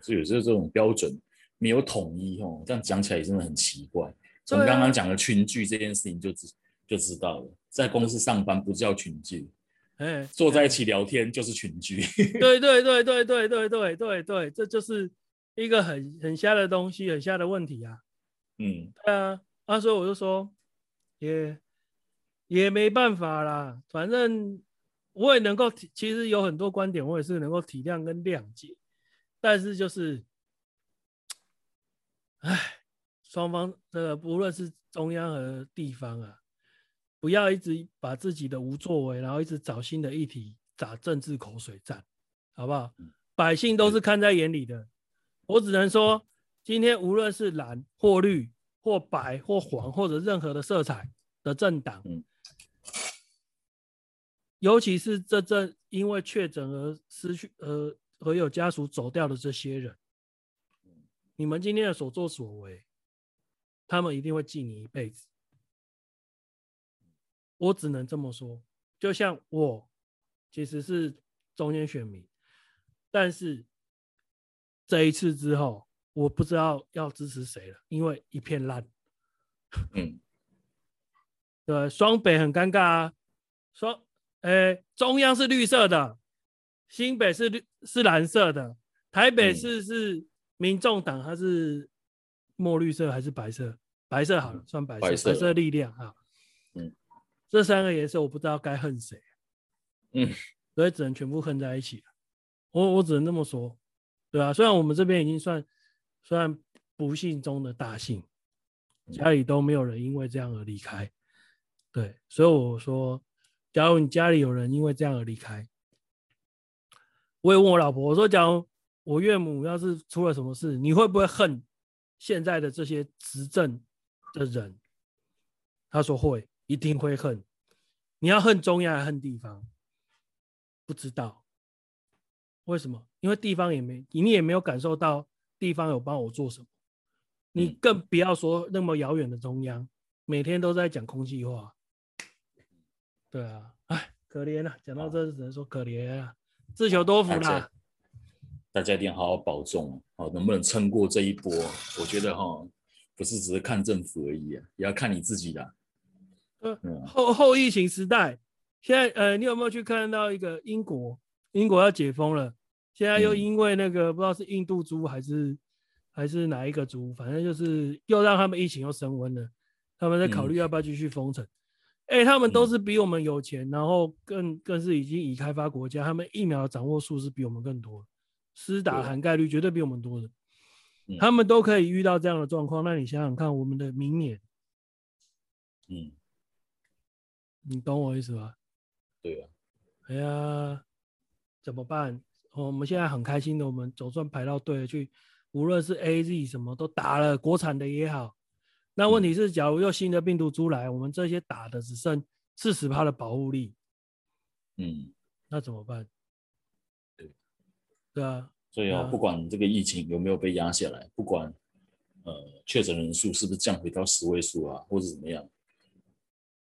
[0.00, 1.20] 所以有时候这种标准
[1.58, 4.14] 没有统一哦，这样讲起来也真的很奇怪。
[4.44, 6.52] 从刚刚讲的群聚这件事情就知
[6.86, 9.50] 就知道了，在公司上班不叫群聚。
[9.96, 12.02] 哎，坐在一起聊天就是群聚。
[12.40, 15.10] 对对对对对对对对对，这就是
[15.54, 17.98] 一个很很瞎的东西，很瞎的问题啊。
[18.58, 20.52] 嗯，对啊，啊，所以我就说，
[21.18, 21.56] 也
[22.48, 23.80] 也没办法啦。
[23.90, 24.60] 反正
[25.12, 28.76] 我也能够体，其实有很多观点，我也是能够体谅跟谅解。
[29.40, 30.24] 但是就是，
[32.38, 32.58] 哎，
[33.32, 36.40] 双方这个不论是中央和地方啊。
[37.18, 42.04] 不要一直把自己的无作为，然后一直找新的议题打政治口水战，
[42.52, 42.92] 好不好？
[43.34, 44.86] 百姓都是看在眼里的。
[45.46, 46.26] 我只能说，
[46.62, 51.10] 今天无论是蓝或绿或白或黄或者任何的色彩
[51.42, 52.02] 的政党，
[54.58, 59.96] 尤其是这这因为确诊而失去呃和有家属走掉的这些人，
[61.36, 62.84] 你们今天的所作所为，
[63.92, 65.26] 他们一定会记你一辈子。
[67.58, 68.64] 我只能这么说，
[68.98, 69.90] 就像我
[70.50, 71.14] 其实是
[71.54, 72.26] 中间选民，
[73.10, 73.66] 但是
[74.86, 78.88] 这一次之后，我不知道要支持谁了，因为一片烂。
[79.92, 80.18] 嗯，
[81.66, 83.12] 对，双北很尴尬啊。
[83.74, 84.02] 双，
[84.40, 86.18] 诶，中央是绿色的，
[86.88, 88.78] 新北是绿是蓝色的，
[89.10, 90.26] 台北市是
[90.56, 91.90] 民众党，它是
[92.56, 93.78] 墨绿色还是白色？
[94.12, 96.14] 白色好了，算白色，白色，白色力量啊。
[96.74, 96.94] 嗯，
[97.48, 99.18] 这三个颜色我不知道该恨谁。
[100.12, 100.30] 嗯，
[100.74, 102.04] 所以只能全部恨在一起。
[102.70, 103.78] 我我只能这么说，
[104.30, 105.64] 对啊，虽然我们这边已经算
[106.22, 106.58] 算
[106.94, 108.22] 不幸中的大幸，
[109.10, 111.10] 家里都没有人因为这样而离开。
[111.90, 113.22] 对，所以我说，
[113.72, 115.66] 假如你家里有人因为这样而离开，
[117.40, 118.68] 我也问我老婆，我说，假如
[119.04, 121.62] 我岳母要是出了什么事，你会不会恨
[122.18, 123.82] 现在的这些执政
[124.32, 124.78] 的人？
[125.90, 127.44] 他说会，一定会恨。
[128.18, 129.66] 你要恨中央还恨地方？
[130.86, 131.44] 不知道
[132.64, 133.06] 为什么？
[133.20, 135.26] 因为地方也没你，也没有感受到
[135.58, 136.66] 地方有帮我做什么。
[137.52, 139.88] 你更不要说那么遥远的中央，
[140.24, 141.74] 每天都在讲空气话。
[143.30, 144.76] 对啊，哎，可怜啊！
[144.84, 146.34] 讲到这，只能说可怜啊，
[146.74, 147.70] 自求多福啦。
[148.72, 151.52] 大家，一定要好好保重哦，能不能撑过这一波？
[152.00, 152.66] 我觉得哈，
[153.16, 155.74] 不是只是看政府而已啊，也要看你自己的。
[156.60, 158.38] 嗯，后后疫情时代。
[158.80, 161.18] 现在呃，你有没有去看到一个英国？
[161.52, 162.52] 英国要解封了，
[162.94, 165.56] 现在又因为那个、嗯、不知道是印度猪还是
[166.10, 169.48] 还是哪一个猪，反正就是又让他们疫情又升温了。
[169.98, 171.44] 他们在考虑要不要继续封城。
[172.06, 178.04] 哎、嗯欸，他们都是比我们有钱，然后更更是已经已开发国家，他们疫苗的掌握数是比我们更多，
[178.54, 180.28] 施打含盖率绝对比我们多的。
[181.06, 184.40] 嗯、他们都可以遇到这样的状况，那你想想看，我们的明年，
[185.88, 186.12] 嗯，
[187.62, 188.56] 你懂我意思吧？
[189.20, 189.48] 对啊，
[190.08, 190.84] 哎呀，
[191.62, 192.22] 怎么办？
[192.52, 195.10] 我们现在很开心的，我们总算排到队了去，
[195.52, 198.36] 无论是 AZ 什么都打了，国产的也好。
[198.94, 202.22] 那问题是，假如又新的病毒株来，我们这些打的只剩
[202.56, 203.74] 四十趴的保护力，
[204.76, 205.14] 嗯，
[205.48, 206.06] 那怎么办？
[207.16, 207.34] 对，
[208.12, 208.50] 对啊。
[208.72, 211.54] 所以啊，不管这个疫情有没有被压下来，不管
[212.24, 215.46] 呃确诊人数是不是降回到十位数啊，或者怎么样，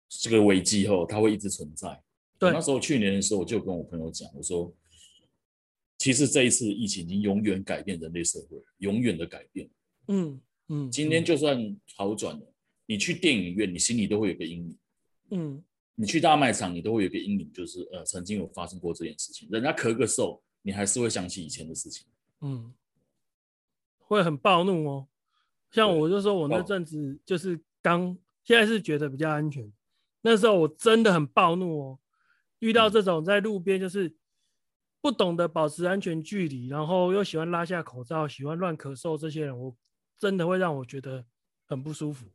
[0.08, 2.02] 这个危机后它会一直存在。
[2.38, 4.74] 对，那时候去年的时候，我就跟我朋友讲，我说，
[5.98, 9.70] 其实这一次疫情已经永远改变人类社会，永远的改变。
[10.08, 12.52] 嗯嗯，今天就算好转了，
[12.86, 14.78] 你去电影院，你心里都会有个阴影。
[15.30, 15.62] 嗯，
[15.94, 22.06] 你去大卖场，你都会有个阴影，就是呃，曾经有发生过这件事情，人家咳个嗽，你还是会想起以前的事情。
[22.40, 22.72] 嗯，
[23.98, 25.08] 会很暴怒哦。
[25.70, 29.72] 像我就说我那阵子就是刚，现在是觉得比较安全，
[30.20, 31.98] 那时候我真的很暴怒哦。
[32.58, 34.14] 遇到这种在路边就是
[35.00, 39.74] 不懂得保持安全距离，然后又喜欢拉下口罩、喜欢乱咳嗽这些人，我
[40.18, 41.24] 真的会让我觉得
[41.66, 42.26] 很不舒服。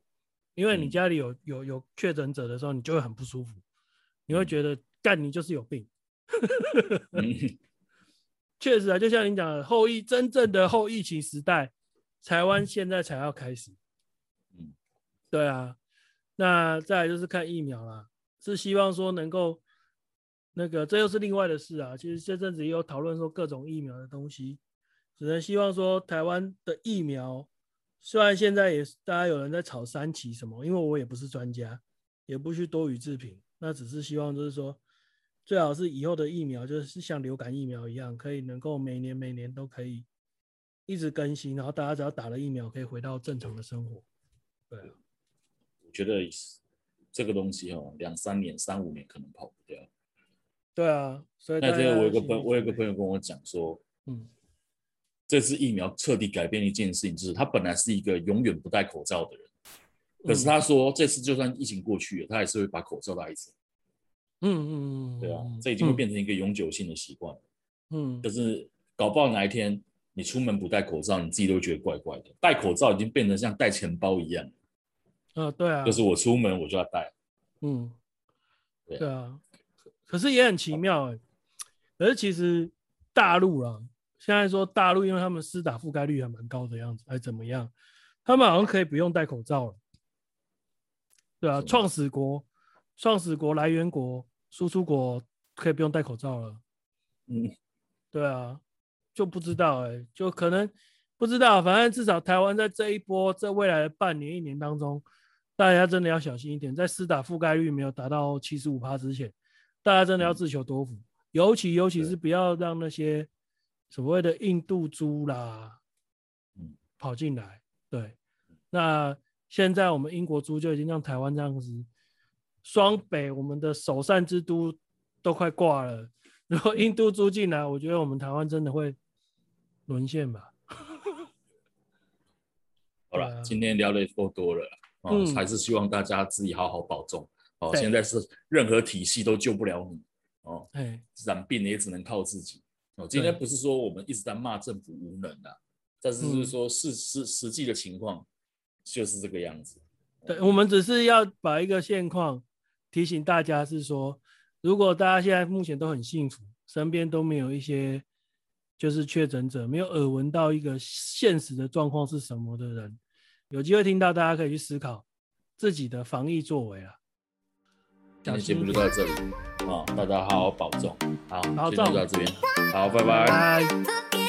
[0.55, 3.61] 因为你家里有有有确诊者的时候，你就会很不舒服，
[4.25, 5.87] 你会觉得干你就是有病。
[8.59, 11.71] 确实啊，就像你讲的，后疫真正的后疫情时代，
[12.23, 13.71] 台湾现在才要开始。
[14.57, 14.73] 嗯
[15.29, 15.77] 对啊，
[16.35, 19.61] 那再来就是看疫苗啦，是希望说能够。
[20.59, 21.95] 那个，这又是另外的事啊。
[21.95, 24.57] 其实这阵子也有讨论说各种疫苗的东西，
[25.19, 27.47] 只能希望说台湾的疫苗，
[28.01, 31.79] 虽然现在也是大家有人在炒三期什么，因为我也不是专家，
[32.25, 34.75] 也不去多语置评，那只是希望就是说，
[35.47, 40.03] 最好是以后的疫苗就是像流感疫苗一样，可以能够每年每年都可以
[40.85, 44.03] 一直更新，然后大家只要打了疫苗，可以回到正常的生活。
[44.69, 44.89] 对啊，
[45.85, 46.29] 我觉得
[47.13, 49.77] 这个东西哦，两三年、三五年可能跑不掉。
[50.75, 54.27] 对啊，所以那天我有个朋，我有个朋友跟我讲说，嗯，
[55.29, 59.49] 这次疫苗彻底改变一件事情，就是他本来是一个永远不戴口罩的人，
[60.25, 63.53] 可是他说这次就算疫情过去了，他还是会把口罩戴着。
[64.41, 67.35] 嗯嗯嗯，对啊，这已经会变成一个永久性的习惯。
[67.89, 69.81] 嗯，可是搞不好哪一天
[70.13, 72.25] 你出门不戴口罩，你自己都觉得怪怪的。
[72.39, 74.49] 戴口罩已经变成像戴钱包一样。
[75.33, 77.13] 啊，对啊，就是我出门我就要戴。
[77.61, 77.91] 嗯，
[78.87, 79.39] 对啊。
[80.05, 81.19] 可是也很奇妙哎、欸，
[81.97, 82.71] 可是其实
[83.13, 83.81] 大陆啊，
[84.19, 87.69] 现在说大陆，因为他们施打覆盖率还蛮高的样子，还怎么样？
[88.23, 89.75] 他们好像可以不用戴口罩了，
[91.39, 92.43] 对啊，创始国、
[92.97, 95.23] 创始国、来源国、输出国
[95.55, 96.57] 可以不用戴口罩了。
[97.27, 97.49] 嗯，
[98.11, 98.59] 对啊，
[99.13, 100.69] 就不知道哎、欸，就可能
[101.17, 105.03] 不知道，反正至少台湾在这一波、在未来的半年、一年当中，
[105.55, 109.33] 大家真的要小心一点，在施打覆盖率没有达到七十五趴之前。
[109.83, 113.27] 大家真的要自求多福，嗯、尤其尤其是不要让那些
[113.89, 115.79] 所谓的印度猪啦，
[116.55, 117.61] 嗯，跑进来。
[117.89, 118.17] 对，
[118.69, 119.17] 那
[119.47, 121.85] 现在我们英国猪就已经让台湾这样子，
[122.67, 124.77] 双北我们的首善之都
[125.21, 126.09] 都快挂了。
[126.47, 128.93] 如果印度租进来，我觉得我们台湾真的会
[129.85, 130.51] 沦陷吧。
[133.09, 134.67] 好了，今天聊的也够多了，
[135.03, 137.25] 哦、嗯，还是希望大家自己好好保重。
[137.59, 138.17] 哦，现在是
[138.49, 140.01] 任何体系都救不了你。
[140.41, 140.69] 哦，
[141.25, 142.61] 染病也只能靠自己。
[142.95, 145.55] 哦，今天不是说我们一直在骂政府无能啊，
[146.01, 148.27] 但是就是说事实实际的情况
[148.83, 149.79] 就是这个样子。
[150.25, 152.43] 对，我们只是要把一个现况
[152.97, 154.19] 提醒大家，是说，
[154.59, 158.03] 如果大家现在目前都很幸福，身边都没有一些
[158.75, 162.97] 就是确诊者，没有耳闻到一个现实的状况是什么的人，
[163.49, 165.05] 有机会听到，大家可以去思考
[165.57, 166.91] 自己的防疫作为啊。
[168.23, 169.11] 今天节目就到这里
[169.69, 170.97] 啊，大家好好保重，
[171.29, 172.27] 好，保重，就到这边，
[172.73, 173.27] 好，拜拜。
[173.27, 174.26] 拜拜。